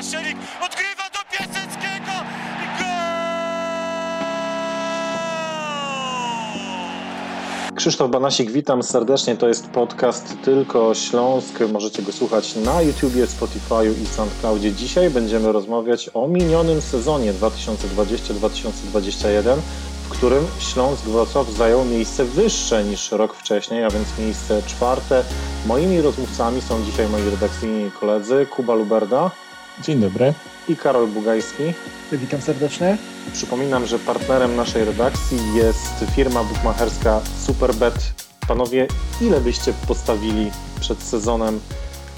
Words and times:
Odgrywa 0.00 1.06
do 1.12 1.18
Piaseckiego 1.30 2.12
i 2.62 2.64
gol! 2.78 2.86
Krzysztof 7.74 8.10
Banasik, 8.10 8.50
witam 8.50 8.82
serdecznie. 8.82 9.36
To 9.36 9.48
jest 9.48 9.70
podcast 9.70 10.36
Tylko 10.42 10.94
Śląsk. 10.94 11.58
Możecie 11.72 12.02
go 12.02 12.12
słuchać 12.12 12.56
na 12.56 12.82
YouTubie, 12.82 13.26
Spotify 13.26 13.94
i 14.02 14.06
SoundCloudzie. 14.06 14.72
Dzisiaj 14.72 15.10
będziemy 15.10 15.52
rozmawiać 15.52 16.10
o 16.14 16.28
minionym 16.28 16.82
sezonie 16.82 17.32
2020-2021, 17.32 19.56
w 20.04 20.08
którym 20.08 20.46
Śląsk 20.58 21.04
Wrocław 21.04 21.50
zajął 21.50 21.84
miejsce 21.84 22.24
wyższe 22.24 22.84
niż 22.84 23.12
rok 23.12 23.34
wcześniej, 23.34 23.84
a 23.84 23.90
więc 23.90 24.18
miejsce 24.18 24.62
czwarte. 24.66 25.24
Moimi 25.66 26.00
rozmówcami 26.00 26.62
są 26.62 26.84
dzisiaj 26.84 27.08
moi 27.08 27.30
redakcyjni 27.30 27.90
koledzy 27.90 28.46
Kuba 28.50 28.74
Luberda. 28.74 29.30
Dzień 29.82 30.00
dobry. 30.00 30.34
I 30.68 30.76
Karol 30.76 31.06
Bugajski. 31.06 31.62
Witam 32.12 32.40
serdecznie. 32.40 32.98
Przypominam, 33.32 33.86
że 33.86 33.98
partnerem 33.98 34.56
naszej 34.56 34.84
redakcji 34.84 35.38
jest 35.54 36.04
firma 36.14 36.44
bukmacherska 36.44 37.20
Superbet. 37.46 37.94
Panowie, 38.48 38.86
ile 39.20 39.40
byście 39.40 39.72
postawili 39.88 40.50
przed 40.80 41.02
sezonem 41.02 41.60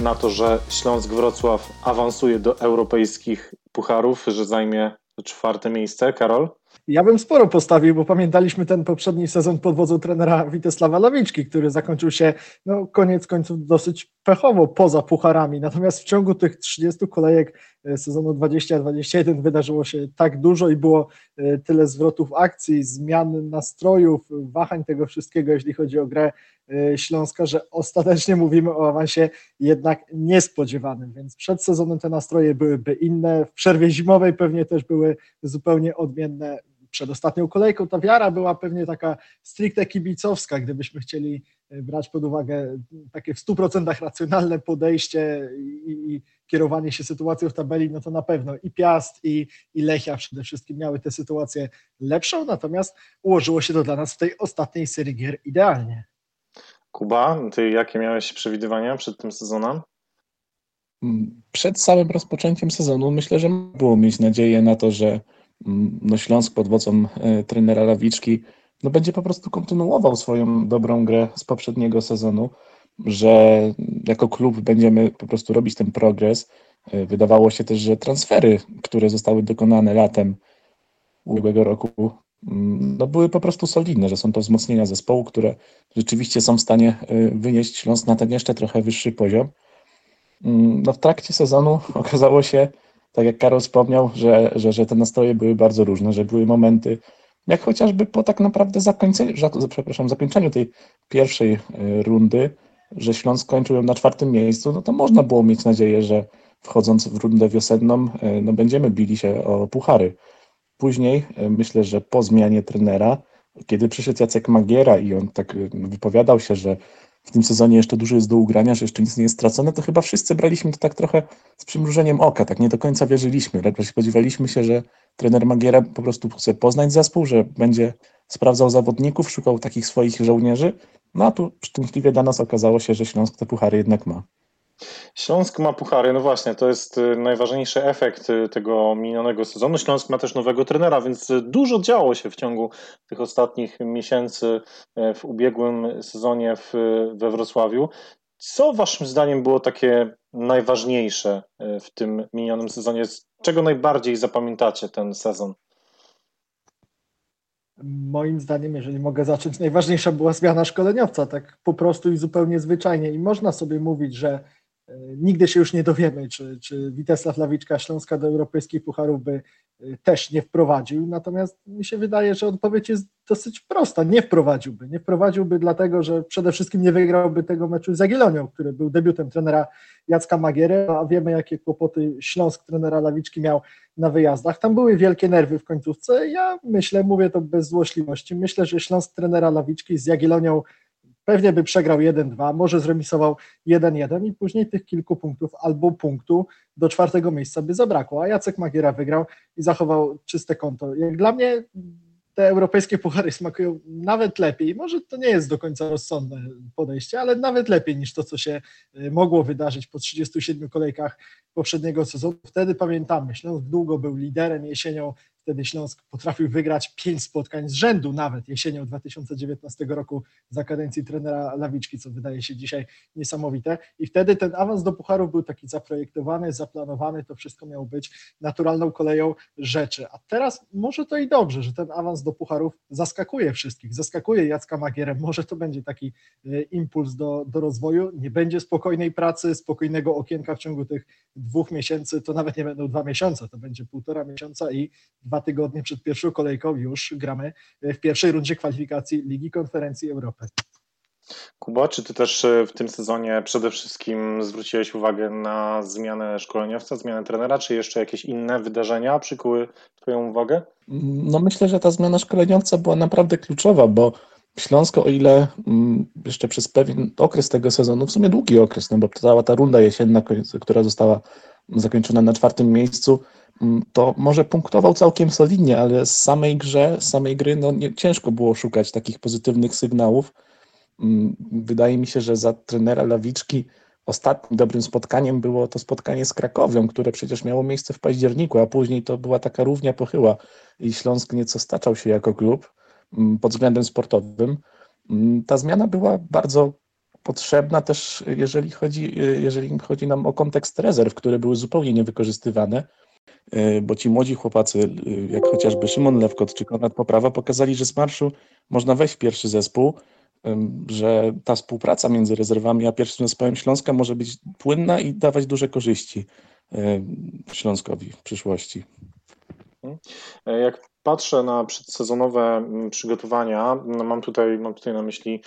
na 0.00 0.14
to, 0.14 0.30
że 0.30 0.58
Śląsk 0.68 1.08
Wrocław 1.08 1.72
awansuje 1.84 2.38
do 2.38 2.60
europejskich 2.60 3.54
pucharów, 3.72 4.24
że 4.26 4.44
zajmie 4.44 4.96
czwarte 5.24 5.70
miejsce? 5.70 6.12
Karol? 6.12 6.48
Ja 6.88 7.04
bym 7.04 7.18
sporo 7.18 7.46
postawił, 7.46 7.94
bo 7.94 8.04
pamiętaliśmy 8.04 8.66
ten 8.66 8.84
poprzedni 8.84 9.28
sezon 9.28 9.58
pod 9.58 9.76
wodzą 9.76 9.98
trenera 9.98 10.50
Witesława 10.50 10.98
Lawiczki, 10.98 11.46
który 11.46 11.70
zakończył 11.70 12.10
się 12.10 12.34
no, 12.66 12.86
koniec 12.86 13.26
końców 13.26 13.66
dosyć 13.66 14.12
pechowo 14.22 14.68
poza 14.68 15.02
pucharami. 15.02 15.60
Natomiast 15.60 16.00
w 16.00 16.04
ciągu 16.04 16.34
tych 16.34 16.56
30 16.56 17.08
kolejek 17.08 17.58
e, 17.84 17.98
sezonu 17.98 18.34
2021 18.34 19.42
wydarzyło 19.42 19.84
się 19.84 20.08
tak 20.16 20.40
dużo 20.40 20.68
i 20.68 20.76
było 20.76 21.08
e, 21.36 21.58
tyle 21.58 21.86
zwrotów 21.86 22.32
akcji, 22.32 22.84
zmian 22.84 23.50
nastrojów, 23.50 24.20
wahań 24.30 24.84
tego 24.84 25.06
wszystkiego, 25.06 25.52
jeśli 25.52 25.72
chodzi 25.72 25.98
o 25.98 26.06
grę 26.06 26.32
e, 26.72 26.98
Śląska, 26.98 27.46
że 27.46 27.70
ostatecznie 27.70 28.36
mówimy 28.36 28.70
o 28.70 28.88
awansie 28.88 29.30
jednak 29.60 30.00
niespodziewanym, 30.12 31.12
więc 31.12 31.36
przed 31.36 31.64
sezonem 31.64 31.98
te 31.98 32.08
nastroje 32.08 32.54
byłyby 32.54 32.92
inne, 32.92 33.46
w 33.46 33.52
przerwie 33.52 33.90
zimowej 33.90 34.34
pewnie 34.34 34.64
też 34.64 34.84
były 34.84 35.16
zupełnie 35.42 35.96
odmienne 35.96 36.58
przed 36.92 37.10
ostatnią 37.10 37.48
kolejką 37.48 37.88
ta 37.88 37.98
wiara 37.98 38.30
była 38.30 38.54
pewnie 38.54 38.86
taka 38.86 39.16
stricte 39.42 39.86
kibicowska, 39.86 40.60
gdybyśmy 40.60 41.00
chcieli 41.00 41.42
e, 41.70 41.82
brać 41.82 42.08
pod 42.08 42.24
uwagę 42.24 42.78
takie 43.12 43.34
w 43.34 43.38
100% 43.38 44.00
racjonalne 44.00 44.58
podejście 44.58 45.50
i, 45.58 45.92
i, 46.14 46.22
kierowanie 46.46 46.92
się 46.92 47.04
sytuacją 47.04 47.48
w 47.48 47.52
tabeli, 47.52 47.90
no 47.90 48.00
to 48.00 48.10
na 48.10 48.22
pewno 48.22 48.54
i 48.62 48.70
Piast, 48.70 49.24
i, 49.24 49.46
i 49.74 49.82
Lechia 49.82 50.16
przede 50.16 50.42
wszystkim 50.42 50.78
miały 50.78 50.98
tę 51.00 51.10
sytuację 51.10 51.68
lepszą, 52.00 52.44
natomiast 52.44 52.96
ułożyło 53.22 53.60
się 53.60 53.74
to 53.74 53.82
dla 53.82 53.96
nas 53.96 54.14
w 54.14 54.18
tej 54.18 54.38
ostatniej 54.38 54.86
serii 54.86 55.14
gier 55.14 55.38
idealnie. 55.44 56.04
Kuba, 56.90 57.40
ty 57.52 57.70
jakie 57.70 57.98
miałeś 57.98 58.32
przewidywania 58.32 58.96
przed 58.96 59.18
tym 59.18 59.32
sezonem? 59.32 59.80
Przed 61.52 61.80
samym 61.80 62.10
rozpoczęciem 62.10 62.70
sezonu 62.70 63.10
myślę, 63.10 63.38
że 63.38 63.48
było 63.74 63.96
mieć 63.96 64.18
nadzieję 64.18 64.62
na 64.62 64.76
to, 64.76 64.90
że 64.90 65.06
Mm, 65.06 65.41
no 66.02 66.16
Śląsk 66.16 66.54
pod 66.54 66.68
wodzą 66.68 67.04
e, 67.14 67.44
trenera 67.44 67.84
Lawiczki 67.84 68.42
no 68.82 68.90
będzie 68.90 69.12
po 69.12 69.22
prostu 69.22 69.50
kontynuował 69.50 70.16
swoją 70.16 70.68
dobrą 70.68 71.04
grę 71.04 71.28
z 71.36 71.44
poprzedniego 71.44 72.00
sezonu, 72.00 72.50
że 73.06 73.60
jako 74.08 74.28
klub 74.28 74.60
będziemy 74.60 75.10
po 75.10 75.26
prostu 75.26 75.52
robić 75.52 75.74
ten 75.74 75.92
progres. 75.92 76.50
E, 76.90 77.06
wydawało 77.06 77.50
się 77.50 77.64
też, 77.64 77.78
że 77.78 77.96
transfery, 77.96 78.60
które 78.82 79.10
zostały 79.10 79.42
dokonane 79.42 79.94
latem 79.94 80.36
ubiegłego 81.24 81.64
roku, 81.64 82.10
mm, 82.48 82.96
no 82.98 83.06
były 83.06 83.28
po 83.28 83.40
prostu 83.40 83.66
solidne, 83.66 84.08
że 84.08 84.16
są 84.16 84.32
to 84.32 84.40
wzmocnienia 84.40 84.86
zespołu, 84.86 85.24
które 85.24 85.54
rzeczywiście 85.96 86.40
są 86.40 86.56
w 86.56 86.60
stanie 86.60 86.96
e, 87.00 87.28
wynieść 87.28 87.76
Śląsk 87.76 88.06
na 88.06 88.16
ten 88.16 88.30
jeszcze 88.30 88.54
trochę 88.54 88.82
wyższy 88.82 89.12
poziom. 89.12 89.48
Mm, 90.44 90.82
no 90.82 90.92
w 90.92 90.98
trakcie 90.98 91.32
sezonu 91.32 91.80
okazało 91.94 92.42
się, 92.42 92.68
tak 93.12 93.24
jak 93.24 93.38
Karol 93.38 93.60
wspomniał, 93.60 94.10
że, 94.14 94.52
że, 94.56 94.72
że 94.72 94.86
te 94.86 94.94
nastroje 94.94 95.34
były 95.34 95.54
bardzo 95.54 95.84
różne, 95.84 96.12
że 96.12 96.24
były 96.24 96.46
momenty, 96.46 96.98
jak 97.46 97.60
chociażby 97.60 98.06
po 98.06 98.22
tak 98.22 98.40
naprawdę 98.40 98.80
zakończeniu, 98.80 99.32
przepraszam, 99.68 100.08
zakończeniu 100.08 100.50
tej 100.50 100.70
pierwszej 101.08 101.52
e, 101.52 101.58
rundy, 102.02 102.50
że 102.96 103.14
Śląsk 103.14 103.46
skończył 103.46 103.76
ją 103.76 103.82
na 103.82 103.94
czwartym 103.94 104.30
miejscu, 104.30 104.72
no 104.72 104.82
to 104.82 104.92
można 104.92 105.22
było 105.22 105.42
mieć 105.42 105.64
nadzieję, 105.64 106.02
że 106.02 106.24
wchodząc 106.60 107.08
w 107.08 107.16
rundę 107.16 107.48
wiosenną, 107.48 108.08
e, 108.20 108.42
no 108.42 108.52
będziemy 108.52 108.90
bili 108.90 109.16
się 109.16 109.44
o 109.44 109.66
puchary. 109.66 110.14
Później 110.76 111.26
e, 111.36 111.50
myślę, 111.50 111.84
że 111.84 112.00
po 112.00 112.22
zmianie 112.22 112.62
trenera, 112.62 113.18
kiedy 113.66 113.88
przyszedł 113.88 114.22
Jacek 114.22 114.48
Magiera 114.48 114.98
i 114.98 115.14
on 115.14 115.28
tak 115.28 115.56
wypowiadał 115.74 116.40
się, 116.40 116.54
że 116.54 116.76
w 117.22 117.30
tym 117.30 117.42
sezonie 117.42 117.76
jeszcze 117.76 117.96
dużo 117.96 118.14
jest 118.14 118.28
do 118.28 118.36
ugrania, 118.36 118.74
że 118.74 118.84
jeszcze 118.84 119.02
nic 119.02 119.16
nie 119.16 119.22
jest 119.22 119.34
stracone, 119.34 119.72
to 119.72 119.82
chyba 119.82 120.00
wszyscy 120.00 120.34
braliśmy 120.34 120.72
to 120.72 120.78
tak 120.78 120.94
trochę 120.94 121.22
z 121.56 121.64
przymrużeniem 121.64 122.20
oka, 122.20 122.44
tak 122.44 122.58
nie 122.58 122.68
do 122.68 122.78
końca 122.78 123.06
wierzyliśmy. 123.06 123.62
Raczej 123.62 123.84
spodziewaliśmy 123.84 124.48
się, 124.48 124.64
że 124.64 124.82
trener 125.16 125.46
Magiera 125.46 125.82
po 125.82 126.02
prostu 126.02 126.28
chce 126.28 126.54
poznać 126.54 126.92
zespół, 126.92 127.26
że 127.26 127.44
będzie 127.44 127.94
sprawdzał 128.28 128.70
zawodników, 128.70 129.30
szukał 129.30 129.58
takich 129.58 129.86
swoich 129.86 130.16
żołnierzy, 130.20 130.72
no 131.14 131.24
a 131.24 131.30
tu 131.30 131.52
szczęśliwie 131.64 132.12
dla 132.12 132.22
nas 132.22 132.40
okazało 132.40 132.80
się, 132.80 132.94
że 132.94 133.06
Śląsk 133.06 133.36
te 133.36 133.46
puchary 133.46 133.78
jednak 133.78 134.06
ma. 134.06 134.22
Śląsk 135.14 135.58
ma 135.58 135.72
puchary, 135.72 136.12
no 136.12 136.20
właśnie, 136.20 136.54
to 136.54 136.68
jest 136.68 136.98
y, 136.98 137.16
najważniejszy 137.16 137.84
efekt 137.84 138.30
y, 138.30 138.48
tego 138.48 138.94
minionego 138.94 139.44
sezonu. 139.44 139.78
Śląsk 139.78 140.10
ma 140.10 140.18
też 140.18 140.34
nowego 140.34 140.64
trenera, 140.64 141.00
więc 141.00 141.30
y, 141.30 141.42
dużo 141.42 141.78
działo 141.78 142.14
się 142.14 142.30
w 142.30 142.36
ciągu 142.36 142.70
tych 143.08 143.20
ostatnich 143.20 143.80
miesięcy 143.80 144.60
w 145.14 145.24
ubiegłym 145.24 146.02
sezonie 146.02 146.56
w, 146.56 146.72
we 147.14 147.30
Wrocławiu. 147.30 147.88
Co 148.36 148.72
Waszym 148.72 149.06
zdaniem 149.06 149.42
było 149.42 149.60
takie 149.60 150.14
najważniejsze 150.32 151.42
w 151.80 151.90
tym 151.94 152.26
minionym 152.32 152.68
sezonie? 152.68 153.04
Z 153.04 153.26
czego 153.42 153.62
najbardziej 153.62 154.16
zapamiętacie 154.16 154.88
ten 154.88 155.14
sezon? 155.14 155.54
Moim 157.84 158.40
zdaniem, 158.40 158.76
jeżeli 158.76 158.98
mogę 158.98 159.24
zacząć, 159.24 159.58
najważniejsza 159.58 160.12
była 160.12 160.32
zmiana 160.32 160.64
szkoleniowca, 160.64 161.26
tak 161.26 161.58
po 161.62 161.74
prostu 161.74 162.12
i 162.12 162.16
zupełnie 162.16 162.60
zwyczajnie. 162.60 163.10
I 163.10 163.18
można 163.18 163.52
sobie 163.52 163.80
mówić, 163.80 164.14
że 164.14 164.44
nigdy 165.16 165.48
się 165.48 165.60
już 165.60 165.72
nie 165.72 165.82
dowiemy, 165.82 166.28
czy, 166.28 166.58
czy 166.60 166.92
Witesław 166.92 167.38
Lawiczka 167.38 167.78
Śląska 167.78 168.18
do 168.18 168.26
europejskich 168.26 168.84
pucharów 168.84 169.22
by 169.22 169.32
e, 169.80 169.96
też 170.02 170.30
nie 170.30 170.42
wprowadził. 170.42 171.06
Natomiast 171.06 171.66
mi 171.66 171.84
się 171.84 171.98
wydaje, 171.98 172.34
że 172.34 172.46
odpowiedź 172.46 172.88
jest 172.88 173.06
dosyć 173.28 173.60
prosta. 173.60 174.04
Nie 174.04 174.22
wprowadziłby. 174.22 174.88
Nie 174.88 175.00
wprowadziłby 175.00 175.58
dlatego, 175.58 176.02
że 176.02 176.22
przede 176.22 176.52
wszystkim 176.52 176.82
nie 176.82 176.92
wygrałby 176.92 177.42
tego 177.42 177.68
meczu 177.68 177.94
z 177.94 178.00
Agilonią, 178.00 178.48
który 178.48 178.72
był 178.72 178.90
debiutem 178.90 179.30
trenera 179.30 179.66
Jacka 180.08 180.38
Magiery, 180.38 180.86
a 180.88 181.06
wiemy 181.06 181.30
jakie 181.30 181.58
kłopoty 181.58 182.16
Śląsk 182.20 182.66
trenera 182.66 183.00
Lawiczki 183.00 183.40
miał 183.40 183.60
na 183.96 184.10
wyjazdach. 184.10 184.58
Tam 184.58 184.74
były 184.74 184.96
wielkie 184.96 185.28
nerwy 185.28 185.58
w 185.58 185.64
końcówce. 185.64 186.28
Ja 186.28 186.58
myślę, 186.64 187.04
mówię 187.04 187.30
to 187.30 187.40
bez 187.40 187.68
złośliwości, 187.68 188.34
myślę, 188.34 188.66
że 188.66 188.80
Śląsk 188.80 189.14
trenera 189.14 189.50
Lawiczki 189.50 189.98
z 189.98 190.06
Jagielonią 190.06 190.62
pewnie 191.24 191.52
by 191.52 191.64
przegrał 191.64 191.98
1-2, 191.98 192.54
może 192.54 192.80
zremisował 192.80 193.36
1-1 193.66 194.26
i 194.26 194.32
później 194.32 194.66
tych 194.66 194.84
kilku 194.84 195.16
punktów 195.16 195.52
albo 195.60 195.92
punktu 195.92 196.46
do 196.76 196.88
czwartego 196.88 197.30
miejsca 197.30 197.62
by 197.62 197.74
zabrakło, 197.74 198.22
a 198.22 198.28
Jacek 198.28 198.58
Magiera 198.58 198.92
wygrał 198.92 199.24
i 199.56 199.62
zachował 199.62 200.18
czyste 200.24 200.56
konto. 200.56 200.94
Jak 200.94 201.16
dla 201.16 201.32
mnie 201.32 201.64
te 202.34 202.48
europejskie 202.48 202.98
puchary 202.98 203.32
smakują 203.32 203.80
nawet 203.86 204.38
lepiej. 204.38 204.74
Może 204.74 205.00
to 205.00 205.16
nie 205.16 205.28
jest 205.28 205.48
do 205.48 205.58
końca 205.58 205.88
rozsądne 205.88 206.40
podejście, 206.76 207.20
ale 207.20 207.36
nawet 207.36 207.68
lepiej 207.68 207.96
niż 207.96 208.14
to, 208.14 208.24
co 208.24 208.38
się 208.38 208.60
y, 208.96 209.10
mogło 209.10 209.44
wydarzyć 209.44 209.86
po 209.86 209.98
37 209.98 210.68
kolejkach 210.68 211.18
poprzedniego 211.54 212.04
sezonu. 212.04 212.34
Wtedy 212.46 212.74
pamiętamy, 212.74 213.34
Śląsk 213.34 213.66
długo 213.66 213.98
był 213.98 214.16
liderem 214.16 214.66
jesienią 214.66 215.14
Wtedy 215.42 215.64
Śląsk 215.64 216.02
potrafił 216.10 216.48
wygrać 216.48 216.94
pięć 216.96 217.22
spotkań 217.22 217.68
z 217.68 217.72
rzędu, 217.72 218.12
nawet 218.12 218.48
jesienią 218.48 218.86
2019 218.86 219.84
roku 219.88 220.22
za 220.50 220.64
kadencji 220.64 221.04
trenera 221.04 221.54
Lawiczki, 221.56 221.98
co 221.98 222.10
wydaje 222.10 222.42
się 222.42 222.56
dzisiaj 222.56 222.86
niesamowite. 223.16 223.78
I 223.98 224.06
wtedy 224.06 224.36
ten 224.36 224.54
awans 224.54 224.82
do 224.82 224.92
Pucharów 224.92 225.30
był 225.30 225.42
taki 225.42 225.68
zaprojektowany, 225.68 226.52
zaplanowany, 226.52 227.24
to 227.24 227.34
wszystko 227.34 227.66
miało 227.66 227.86
być 227.86 228.34
naturalną 228.40 228.92
koleją 228.92 229.34
rzeczy. 229.58 230.06
A 230.10 230.18
teraz 230.18 230.66
może 230.72 231.06
to 231.06 231.16
i 231.16 231.28
dobrze, 231.28 231.62
że 231.62 231.72
ten 231.72 231.90
awans 231.90 232.22
do 232.22 232.32
Pucharów 232.32 232.78
zaskakuje 232.90 233.52
wszystkich, 233.52 233.94
zaskakuje 233.94 234.46
Jacka 234.46 234.76
Magierem. 234.76 235.20
Może 235.20 235.44
to 235.44 235.56
będzie 235.56 235.82
taki 235.82 236.12
e, 236.46 236.62
impuls 236.62 237.14
do, 237.14 237.44
do 237.48 237.60
rozwoju. 237.60 238.10
Nie 238.14 238.30
będzie 238.30 238.60
spokojnej 238.60 239.12
pracy, 239.12 239.54
spokojnego 239.54 240.16
okienka 240.16 240.54
w 240.54 240.58
ciągu 240.58 240.84
tych 240.84 241.06
dwóch 241.36 241.70
miesięcy, 241.70 242.22
to 242.22 242.32
nawet 242.32 242.56
nie 242.56 242.64
będą 242.64 242.88
dwa 242.88 243.04
miesiące, 243.04 243.48
to 243.48 243.58
będzie 243.58 243.84
półtora 243.84 244.24
miesiąca 244.24 244.72
i 244.72 244.90
dwa 245.32 245.40
tygodnie 245.40 245.82
przed 245.82 246.02
pierwszą 246.02 246.32
kolejką 246.32 246.76
już 246.76 247.14
gramy 247.16 247.52
w 247.82 247.98
pierwszej 247.98 248.32
rundzie 248.32 248.56
kwalifikacji 248.56 249.22
Ligi 249.22 249.50
Konferencji 249.50 250.10
Europy. 250.10 250.46
Kuba, 251.58 251.88
czy 251.88 252.02
ty 252.02 252.14
też 252.14 252.44
e, 252.44 252.66
w 252.66 252.72
tym 252.72 252.88
sezonie 252.88 253.42
przede 253.44 253.70
wszystkim 253.70 254.42
zwróciłeś 254.42 254.94
uwagę 254.94 255.30
na 255.30 255.82
zmianę 255.82 256.38
szkoleniowca, 256.38 256.96
zmianę 256.96 257.24
trenera, 257.24 257.58
czy 257.58 257.74
jeszcze 257.74 258.00
jakieś 258.00 258.24
inne 258.24 258.60
wydarzenia 258.60 259.18
przykuły 259.18 259.68
twoją 260.02 260.28
uwagę? 260.28 260.62
No 261.24 261.38
myślę, 261.38 261.68
że 261.68 261.80
ta 261.80 261.90
zmiana 261.90 262.18
szkoleniowca 262.18 262.78
była 262.78 262.96
naprawdę 262.96 263.38
kluczowa, 263.38 263.86
bo 263.86 264.12
Śląsko, 264.58 265.04
o 265.04 265.08
ile 265.08 265.46
mm, 265.66 266.06
jeszcze 266.26 266.48
przez 266.48 266.68
pewien 266.68 267.10
okres 267.16 267.48
tego 267.48 267.70
sezonu, 267.70 268.06
w 268.06 268.12
sumie 268.12 268.28
długi 268.28 268.58
okres, 268.58 268.90
no 268.90 268.98
bo 268.98 269.08
cała 269.08 269.42
ta 269.42 269.54
runda 269.54 269.80
jesienna, 269.80 270.22
która 270.60 270.82
została 270.82 271.20
zakończona 271.68 272.22
na 272.22 272.32
czwartym 272.32 272.72
miejscu, 272.72 273.20
to 273.92 274.14
może 274.16 274.44
punktował 274.44 274.94
całkiem 274.94 275.30
solidnie, 275.30 275.78
ale 275.78 276.06
z 276.06 276.20
samej 276.20 276.56
grze, 276.56 276.96
z 277.00 277.08
samej 277.08 277.36
gry 277.36 277.56
no 277.56 277.72
nie, 277.72 277.94
ciężko 277.94 278.32
było 278.32 278.54
szukać 278.54 278.92
takich 278.92 279.18
pozytywnych 279.18 279.74
sygnałów. 279.74 280.32
Mm, 281.00 281.36
wydaje 281.52 281.98
mi 281.98 282.06
się, 282.06 282.20
że 282.20 282.36
za 282.36 282.52
trenera 282.52 283.02
Lawiczki 283.02 283.64
ostatnim 284.06 284.56
dobrym 284.56 284.82
spotkaniem 284.82 285.40
było 285.40 285.68
to 285.68 285.78
spotkanie 285.78 286.24
z 286.24 286.34
Krakowią, 286.34 286.88
które 286.88 287.12
przecież 287.12 287.44
miało 287.44 287.62
miejsce 287.62 287.94
w 287.94 287.98
październiku, 287.98 288.58
a 288.58 288.66
później 288.66 289.02
to 289.02 289.18
była 289.18 289.38
taka 289.38 289.64
równia 289.64 289.92
pochyła 289.92 290.36
i 290.80 290.92
Śląsk 290.92 291.32
nieco 291.32 291.58
staczał 291.58 291.96
się 291.96 292.10
jako 292.10 292.34
klub 292.34 292.72
mm, 293.18 293.38
pod 293.38 293.52
względem 293.52 293.84
sportowym. 293.84 294.56
Mm, 295.10 295.44
ta 295.44 295.56
zmiana 295.56 295.86
była 295.86 296.18
bardzo 296.30 296.72
potrzebna 297.22 297.80
też, 297.80 298.24
jeżeli 298.26 298.70
chodzi, 298.70 299.14
jeżeli 299.40 299.78
chodzi 299.78 300.06
nam 300.06 300.26
o 300.26 300.32
kontekst 300.32 300.78
rezerw, 300.78 301.14
które 301.14 301.38
były 301.38 301.56
zupełnie 301.56 301.92
niewykorzystywane, 301.92 302.84
bo 303.82 303.94
ci 303.94 304.10
młodzi 304.10 304.34
chłopacy, 304.34 304.94
jak 305.30 305.46
chociażby 305.46 305.88
Szymon 305.88 306.18
Lewkot 306.18 306.54
czy 306.54 306.64
Konrad 306.64 306.94
Poprawa, 306.94 307.30
pokazali, 307.30 307.74
że 307.74 307.86
z 307.86 307.96
marszu 307.96 308.32
można 308.70 308.94
wejść 308.94 309.14
w 309.14 309.18
pierwszy 309.18 309.48
zespół, 309.48 309.94
że 310.90 311.32
ta 311.44 311.54
współpraca 311.54 312.08
między 312.08 312.34
rezerwami 312.34 312.86
a 312.86 312.92
pierwszym 312.92 313.28
zespołem 313.28 313.56
Śląska 313.56 313.92
może 313.92 314.16
być 314.16 314.38
płynna 314.58 315.00
i 315.00 315.14
dawać 315.14 315.46
duże 315.46 315.68
korzyści 315.68 316.26
Śląskowi 317.52 318.10
w 318.10 318.22
przyszłości. 318.22 318.84
Jak 320.46 320.88
patrzę 321.02 321.42
na 321.42 321.64
przedsezonowe 321.64 322.64
przygotowania, 322.90 323.76
no 323.86 324.04
mam 324.04 324.20
tutaj, 324.20 324.58
mam 324.58 324.74
tutaj 324.74 324.92
na 324.92 325.02
myśli 325.02 325.42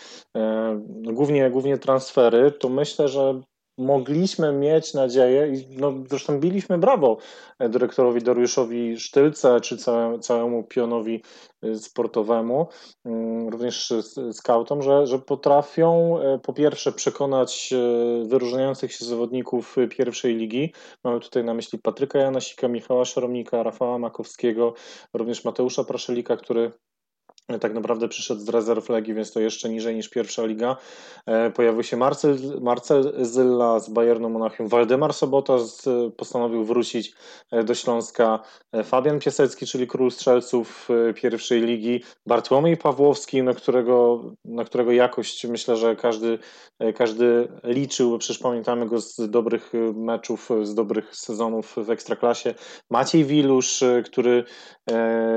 głównie, 1.04 1.50
głównie 1.50 1.78
transfery, 1.78 2.52
to 2.52 2.70
myślę, 2.70 3.08
że 3.08 3.42
mogliśmy 3.78 4.54
mieć 4.54 4.94
nadzieję 4.94 5.48
i 5.48 5.78
no, 5.78 5.94
zresztą 6.10 6.40
biliśmy 6.40 6.78
brawo 6.78 7.18
dyrektorowi 7.60 8.22
Dariuszowi 8.22 9.00
Sztylce 9.00 9.62
czy 9.62 9.78
całemu, 10.22 10.64
pionowi 10.64 11.22
y, 11.64 11.78
sportowemu, 11.78 12.68
mm, 13.06 13.50
również 13.50 13.94
scoutom, 14.32 14.82
że, 14.82 15.08
że 15.08 15.20
potrafią 15.20 16.20
e, 16.20 16.40
po 16.40 16.54
pierwsze 16.54 16.92
przekonać 16.92 17.74
e, 17.74 18.28
wyróżniających 18.28 18.94
się 18.94 19.06
zawodników 19.06 19.76
pierwszej 19.90 20.36
ligi. 20.36 20.74
Mamy 21.04 21.20
tutaj 21.20 21.44
na 21.44 21.54
myśli 21.54 21.80
Patryka 21.80 22.20
Janasika, 22.20 22.68
Michała 22.68 23.06
Szaromnika, 23.06 23.64
Rafała 23.64 24.00
Makowskiego, 24.00 24.74
również 25.14 25.46
Mateusza 25.46 25.84
Praszelika, 25.84 26.38
który 26.38 26.72
tak 27.62 27.74
naprawdę 27.74 28.08
przyszedł 28.08 28.42
z 28.42 28.50
rezerw 28.50 28.90
Legii, 28.90 29.14
więc 29.14 29.32
to 29.32 29.40
jeszcze 29.40 29.70
niżej 29.70 29.96
niż 29.96 30.10
pierwsza 30.10 30.46
liga. 30.46 30.78
E, 31.26 31.52
pojawił 31.52 31.84
się 31.84 31.98
Marcel, 31.98 32.38
Marcel 32.62 33.14
Zylla 33.26 33.80
z 33.80 33.90
Bayernu 33.90 34.30
Monachium, 34.30 34.68
Waldemar 34.68 35.14
Sobota 35.14 35.60
z, 35.60 35.86
postanowił 36.18 36.64
wrócić 36.64 37.14
e, 37.52 37.64
do 37.64 37.76
Śląska, 37.76 38.40
e, 38.72 38.84
Fabian 38.84 39.20
Piasecki, 39.20 39.66
czyli 39.66 39.88
król 39.88 40.12
strzelców 40.12 40.90
pierwszej 41.16 41.62
ligi, 41.62 42.04
Bartłomiej 42.26 42.78
Pawłowski, 42.78 43.44
na 43.44 43.54
którego, 43.54 44.24
na 44.46 44.64
którego 44.64 44.92
jakość 44.92 45.48
myślę, 45.48 45.78
że 45.78 45.96
każdy, 45.96 46.40
każdy 46.96 47.48
liczył, 47.64 48.10
bo 48.10 48.18
przecież 48.18 48.38
pamiętamy 48.38 48.86
go 48.86 49.00
z 49.00 49.30
dobrych 49.30 49.72
meczów, 49.94 50.50
z 50.64 50.76
dobrych 50.76 51.16
sezonów 51.16 51.76
w 51.78 51.90
Ekstraklasie, 51.90 52.54
Maciej 52.90 53.26
Wilusz, 53.26 53.84
który 54.06 54.44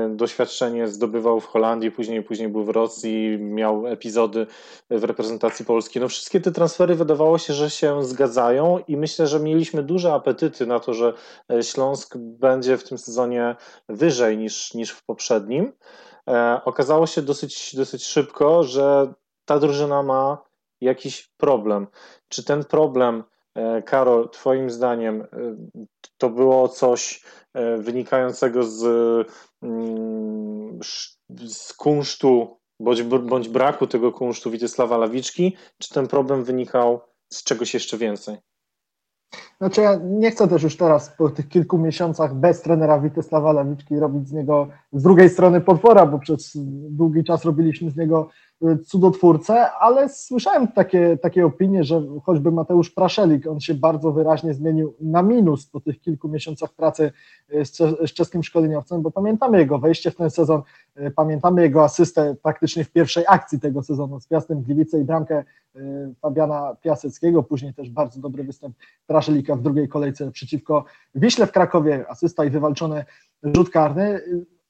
doświadczenie 0.09 0.87
zdobywał 0.87 1.39
w 1.39 1.45
Holandii, 1.45 1.91
później, 1.99 2.23
później 2.23 2.49
był 2.49 2.63
w 2.63 2.69
Rosji, 2.69 3.37
miał 3.39 3.87
epizody 3.87 4.47
w 4.89 5.03
reprezentacji 5.03 5.65
Polski. 5.65 5.99
No 5.99 6.07
wszystkie 6.07 6.41
te 6.41 6.51
transfery 6.51 6.95
wydawało 6.95 7.37
się, 7.37 7.53
że 7.53 7.69
się 7.69 8.03
zgadzają 8.03 8.79
i 8.87 8.97
myślę, 8.97 9.27
że 9.27 9.39
mieliśmy 9.39 9.83
duże 9.83 10.13
apetyty 10.13 10.65
na 10.65 10.79
to, 10.79 10.93
że 10.93 11.13
e, 11.51 11.63
Śląsk 11.63 12.17
będzie 12.17 12.77
w 12.77 12.83
tym 12.83 12.97
sezonie 12.97 13.55
wyżej 13.89 14.37
niż, 14.37 14.73
niż 14.73 14.91
w 14.91 15.05
poprzednim. 15.05 15.73
E, 16.27 16.61
okazało 16.65 17.07
się 17.07 17.21
dosyć, 17.21 17.75
dosyć 17.75 18.05
szybko, 18.05 18.63
że 18.63 19.13
ta 19.45 19.59
drużyna 19.59 20.03
ma 20.03 20.37
jakiś 20.81 21.29
problem. 21.37 21.87
Czy 22.29 22.43
ten 22.43 22.63
problem, 22.63 23.23
e, 23.55 23.81
Karol, 23.81 24.29
Twoim 24.29 24.69
zdaniem, 24.69 25.27
to 26.17 26.29
było 26.29 26.67
coś 26.67 27.23
wynikającego 27.77 28.63
z 28.63 28.83
mm, 29.63 30.79
z 31.47 31.73
kunsztu 31.73 32.57
bądź, 32.79 33.03
bądź 33.03 33.49
braku 33.49 33.87
tego 33.87 34.11
kunsztu 34.11 34.51
Witysława 34.51 34.97
Lawiczki, 34.97 35.57
czy 35.77 35.93
ten 35.93 36.07
problem 36.07 36.43
wynikał 36.43 37.01
z 37.29 37.43
czegoś 37.43 37.73
jeszcze 37.73 37.97
więcej? 37.97 38.37
Znaczy 39.57 39.81
ja 39.81 39.99
nie 40.03 40.31
chcę 40.31 40.47
też 40.47 40.63
już 40.63 40.77
teraz 40.77 41.15
po 41.17 41.29
tych 41.29 41.49
kilku 41.49 41.77
miesiącach 41.77 42.35
bez 42.35 42.61
trenera 42.61 42.99
Witysława 42.99 43.53
Lawiczki 43.53 43.99
robić 43.99 44.27
z 44.27 44.33
niego 44.33 44.67
z 44.93 45.03
drugiej 45.03 45.29
strony 45.29 45.61
potwora, 45.61 46.05
bo 46.05 46.19
przez 46.19 46.51
długi 46.89 47.23
czas 47.23 47.45
robiliśmy 47.45 47.91
z 47.91 47.97
niego 47.97 48.29
cudotwórcę, 48.85 49.71
ale 49.71 50.09
słyszałem 50.09 50.67
takie, 50.67 51.17
takie 51.17 51.45
opinie, 51.45 51.83
że 51.83 52.03
choćby 52.23 52.51
Mateusz 52.51 52.89
Praszelik, 52.89 53.47
on 53.47 53.59
się 53.59 53.73
bardzo 53.73 54.11
wyraźnie 54.11 54.53
zmienił 54.53 54.95
na 55.01 55.23
minus 55.23 55.65
po 55.65 55.79
tych 55.79 56.01
kilku 56.01 56.29
miesiącach 56.29 56.73
pracy 56.73 57.11
e, 57.49 57.65
z, 57.65 57.77
z 57.77 58.13
czeskim 58.13 58.43
szkoleniowcem, 58.43 59.01
bo 59.01 59.11
pamiętamy 59.11 59.59
jego 59.59 59.79
wejście 59.79 60.11
w 60.11 60.15
ten 60.15 60.29
sezon, 60.29 60.61
pamiętamy 61.15 61.61
jego 61.61 61.83
asystę 61.83 62.35
praktycznie 62.43 62.83
w 62.83 62.91
pierwszej 62.91 63.23
akcji 63.27 63.59
tego 63.59 63.83
sezonu 63.83 64.19
z 64.19 64.27
Piastem 64.27 64.61
Gliwice 64.61 64.99
i 64.99 65.03
bramkę 65.03 65.43
e, 65.75 65.79
Fabiana 66.21 66.75
Piaseckiego, 66.81 67.43
później 67.43 67.73
też 67.73 67.89
bardzo 67.89 68.21
dobry 68.21 68.43
występ 68.43 68.75
Praszelika 69.07 69.55
w 69.55 69.61
drugiej 69.61 69.87
kolejce 69.87 70.31
przeciwko 70.31 70.85
Wiśle 71.15 71.47
w 71.47 71.51
Krakowie, 71.51 72.05
asysta 72.09 72.45
i 72.45 72.49
wywalczony 72.49 73.05
rzut 73.43 73.69
karny. 73.69 74.21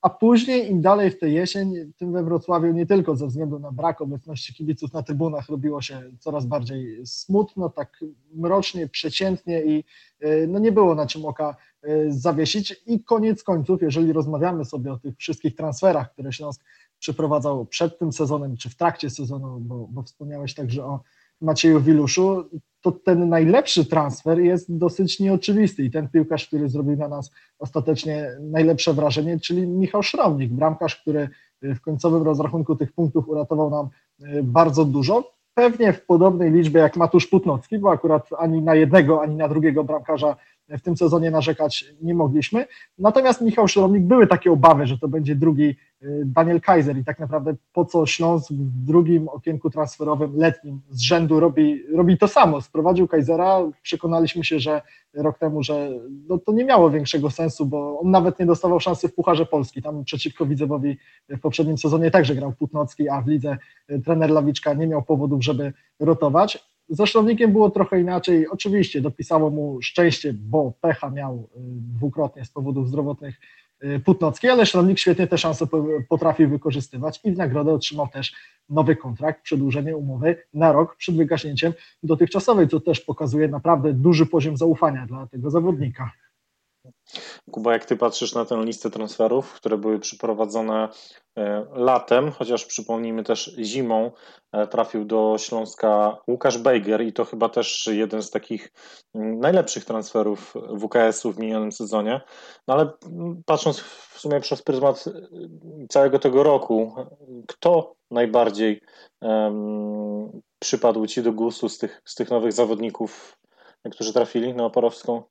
A 0.01 0.09
później 0.09 0.71
im 0.71 0.81
dalej 0.81 1.11
w 1.11 1.19
tę 1.19 1.29
jesień, 1.29 1.93
tym 1.97 2.11
we 2.11 2.23
Wrocławiu 2.23 2.71
nie 2.71 2.85
tylko 2.85 3.15
ze 3.15 3.27
względu 3.27 3.59
na 3.59 3.71
brak 3.71 4.01
obecności 4.01 4.53
kibiców 4.53 4.93
na 4.93 5.03
trybunach 5.03 5.49
robiło 5.49 5.81
się 5.81 6.01
coraz 6.19 6.45
bardziej 6.45 7.05
smutno, 7.05 7.69
tak 7.69 7.99
mrocznie, 8.33 8.87
przeciętnie 8.87 9.63
i 9.65 9.83
e, 10.19 10.47
no 10.47 10.59
nie 10.59 10.71
było 10.71 10.95
na 10.95 11.05
czym 11.05 11.25
oka 11.25 11.49
e, 11.49 11.55
zawiesić. 12.09 12.81
I 12.87 13.03
koniec 13.03 13.43
końców, 13.43 13.81
jeżeli 13.81 14.13
rozmawiamy 14.13 14.65
sobie 14.65 14.93
o 14.93 14.97
tych 14.97 15.17
wszystkich 15.17 15.55
transferach, 15.55 16.13
które 16.13 16.33
Śląsk 16.33 16.63
przeprowadzał 16.99 17.65
przed 17.65 17.99
tym 17.99 18.11
sezonem 18.11 18.57
czy 18.57 18.69
w 18.69 18.75
trakcie 18.75 19.09
sezonu, 19.09 19.59
bo, 19.59 19.87
bo 19.91 20.03
wspomniałeś 20.03 20.53
także 20.53 20.85
o 20.85 20.99
Macieju 21.41 21.81
Wiluszu, 21.81 22.49
to 22.81 22.91
ten 22.91 23.29
najlepszy 23.29 23.85
transfer 23.85 24.39
jest 24.39 24.77
dosyć 24.77 25.19
nieoczywisty. 25.19 25.83
I 25.83 25.91
ten 25.91 26.09
piłkarz, 26.09 26.47
który 26.47 26.69
zrobił 26.69 26.97
na 26.97 27.07
nas 27.07 27.31
ostatecznie 27.59 28.31
najlepsze 28.41 28.93
wrażenie, 28.93 29.39
czyli 29.39 29.67
Michał 29.67 30.03
Szromnik, 30.03 30.51
bramkarz, 30.51 30.95
który 30.95 31.29
w 31.61 31.81
końcowym 31.81 32.23
rozrachunku 32.23 32.75
tych 32.75 32.93
punktów 32.93 33.29
uratował 33.29 33.69
nam 33.69 33.89
e, 34.21 34.43
bardzo 34.43 34.85
dużo. 34.85 35.31
Pewnie 35.53 35.93
w 35.93 36.05
podobnej 36.05 36.51
liczbie 36.51 36.79
jak 36.79 36.97
Matusz 36.97 37.27
Putnocki, 37.27 37.79
bo 37.79 37.91
akurat 37.91 38.29
ani 38.37 38.61
na 38.61 38.75
jednego, 38.75 39.21
ani 39.21 39.35
na 39.35 39.47
drugiego 39.49 39.83
bramkarza 39.83 40.35
w 40.77 40.81
tym 40.81 40.97
sezonie 40.97 41.31
narzekać 41.31 41.85
nie 42.01 42.13
mogliśmy. 42.13 42.65
Natomiast 42.99 43.41
Michał 43.41 43.67
Szromnik, 43.67 44.03
były 44.03 44.27
takie 44.27 44.51
obawy, 44.51 44.87
że 44.87 44.97
to 44.97 45.07
będzie 45.07 45.35
drugi 45.35 45.75
y, 46.03 46.23
Daniel 46.25 46.61
Kaiser 46.61 46.97
i 46.97 47.03
tak 47.03 47.19
naprawdę 47.19 47.55
po 47.73 47.85
co 47.85 48.05
Śląsk 48.05 48.51
w 48.51 48.85
drugim 48.85 49.27
okienku 49.29 49.69
transferowym 49.69 50.37
letnim 50.37 50.81
z 50.89 51.01
rzędu 51.01 51.39
robi, 51.39 51.83
robi 51.95 52.17
to 52.17 52.27
samo. 52.27 52.61
Sprowadził 52.61 53.07
Kaisera, 53.07 53.59
przekonaliśmy 53.81 54.43
się, 54.43 54.59
że 54.59 54.81
rok 55.13 55.37
temu, 55.37 55.63
że 55.63 55.89
no 56.27 56.37
to 56.37 56.51
nie 56.51 56.65
miało 56.65 56.89
większego 56.89 57.31
sensu, 57.31 57.65
bo 57.65 57.99
on 57.99 58.11
nawet 58.11 58.39
nie 58.39 58.45
dostawał 58.45 58.79
szansy 58.79 59.07
w 59.07 59.15
Pucharze 59.15 59.45
Polski. 59.45 59.81
Tam 59.81 60.03
przeciwko 60.03 60.45
Widzewowi 60.45 60.97
w 61.29 61.39
poprzednim 61.39 61.77
sezonie 61.77 62.11
także 62.11 62.35
grał 62.35 62.53
Putnocki, 62.53 63.09
a 63.09 63.21
w 63.21 63.27
lidze 63.27 63.57
y, 63.91 64.01
trener 64.01 64.29
Lawiczka 64.29 64.73
nie 64.73 64.87
miał 64.87 65.03
powodów, 65.03 65.43
żeby 65.43 65.73
rotować. 65.99 66.68
Ze 66.89 67.07
Szlownikiem 67.07 67.51
było 67.51 67.69
trochę 67.69 68.01
inaczej. 68.01 68.47
Oczywiście 68.47 69.01
dopisało 69.01 69.49
mu 69.49 69.81
szczęście, 69.81 70.33
bo 70.33 70.73
pecha 70.81 71.09
miał 71.09 71.35
y, 71.35 71.59
dwukrotnie 71.97 72.45
z 72.45 72.49
powodów 72.49 72.87
zdrowotnych 72.87 73.39
y, 73.83 73.99
Putnocki, 73.99 74.47
ale 74.47 74.65
Szlownik 74.65 74.99
świetnie 74.99 75.27
te 75.27 75.37
szanse 75.37 75.67
potrafił 76.09 76.49
wykorzystywać 76.49 77.19
i 77.23 77.31
w 77.31 77.37
nagrodę 77.37 77.73
otrzymał 77.73 78.07
też 78.07 78.33
nowy 78.69 78.95
kontrakt, 78.95 79.43
przedłużenie 79.43 79.97
umowy 79.97 80.37
na 80.53 80.71
rok 80.71 80.95
przed 80.95 81.17
wygaśnięciem 81.17 81.73
dotychczasowej, 82.03 82.67
co 82.67 82.79
też 82.79 83.01
pokazuje 83.01 83.47
naprawdę 83.47 83.93
duży 83.93 84.25
poziom 84.25 84.57
zaufania 84.57 85.05
dla 85.05 85.27
tego 85.27 85.49
zawodnika. 85.49 86.11
Kuba, 87.51 87.73
jak 87.73 87.85
ty 87.85 87.97
patrzysz 87.97 88.33
na 88.33 88.45
tę 88.45 88.63
listę 88.65 88.89
transferów, 88.89 89.53
które 89.53 89.77
były 89.77 89.99
przeprowadzone 89.99 90.89
e, 91.37 91.65
latem, 91.71 92.31
chociaż 92.31 92.65
przypomnijmy 92.65 93.23
też 93.23 93.55
zimą, 93.59 94.11
e, 94.51 94.67
trafił 94.67 95.05
do 95.05 95.35
Śląska 95.39 96.17
Łukasz 96.27 96.57
Bejger 96.57 97.01
i 97.01 97.13
to 97.13 97.25
chyba 97.25 97.49
też 97.49 97.89
jeden 97.91 98.21
z 98.21 98.31
takich 98.31 98.71
mm, 99.15 99.39
najlepszych 99.39 99.85
transferów 99.85 100.53
WKS-u 100.79 101.31
w 101.31 101.39
minionym 101.39 101.71
sezonie. 101.71 102.21
No 102.67 102.73
ale 102.73 102.91
mm, 103.05 103.41
patrząc 103.45 103.79
w 103.79 104.19
sumie 104.19 104.39
przez 104.39 104.61
pryzmat 104.61 105.05
e, 105.07 105.11
całego 105.89 106.19
tego 106.19 106.43
roku, 106.43 106.95
kto 107.47 107.95
najbardziej 108.11 108.81
um, 109.21 110.41
przypadł 110.59 111.07
ci 111.07 111.23
do 111.23 111.33
gustu 111.33 111.69
z 111.69 111.77
tych, 111.77 112.01
z 112.05 112.15
tych 112.15 112.29
nowych 112.29 112.53
zawodników, 112.53 113.37
którzy 113.91 114.13
trafili 114.13 114.53
na 114.53 114.65
Oporowską? 114.65 115.23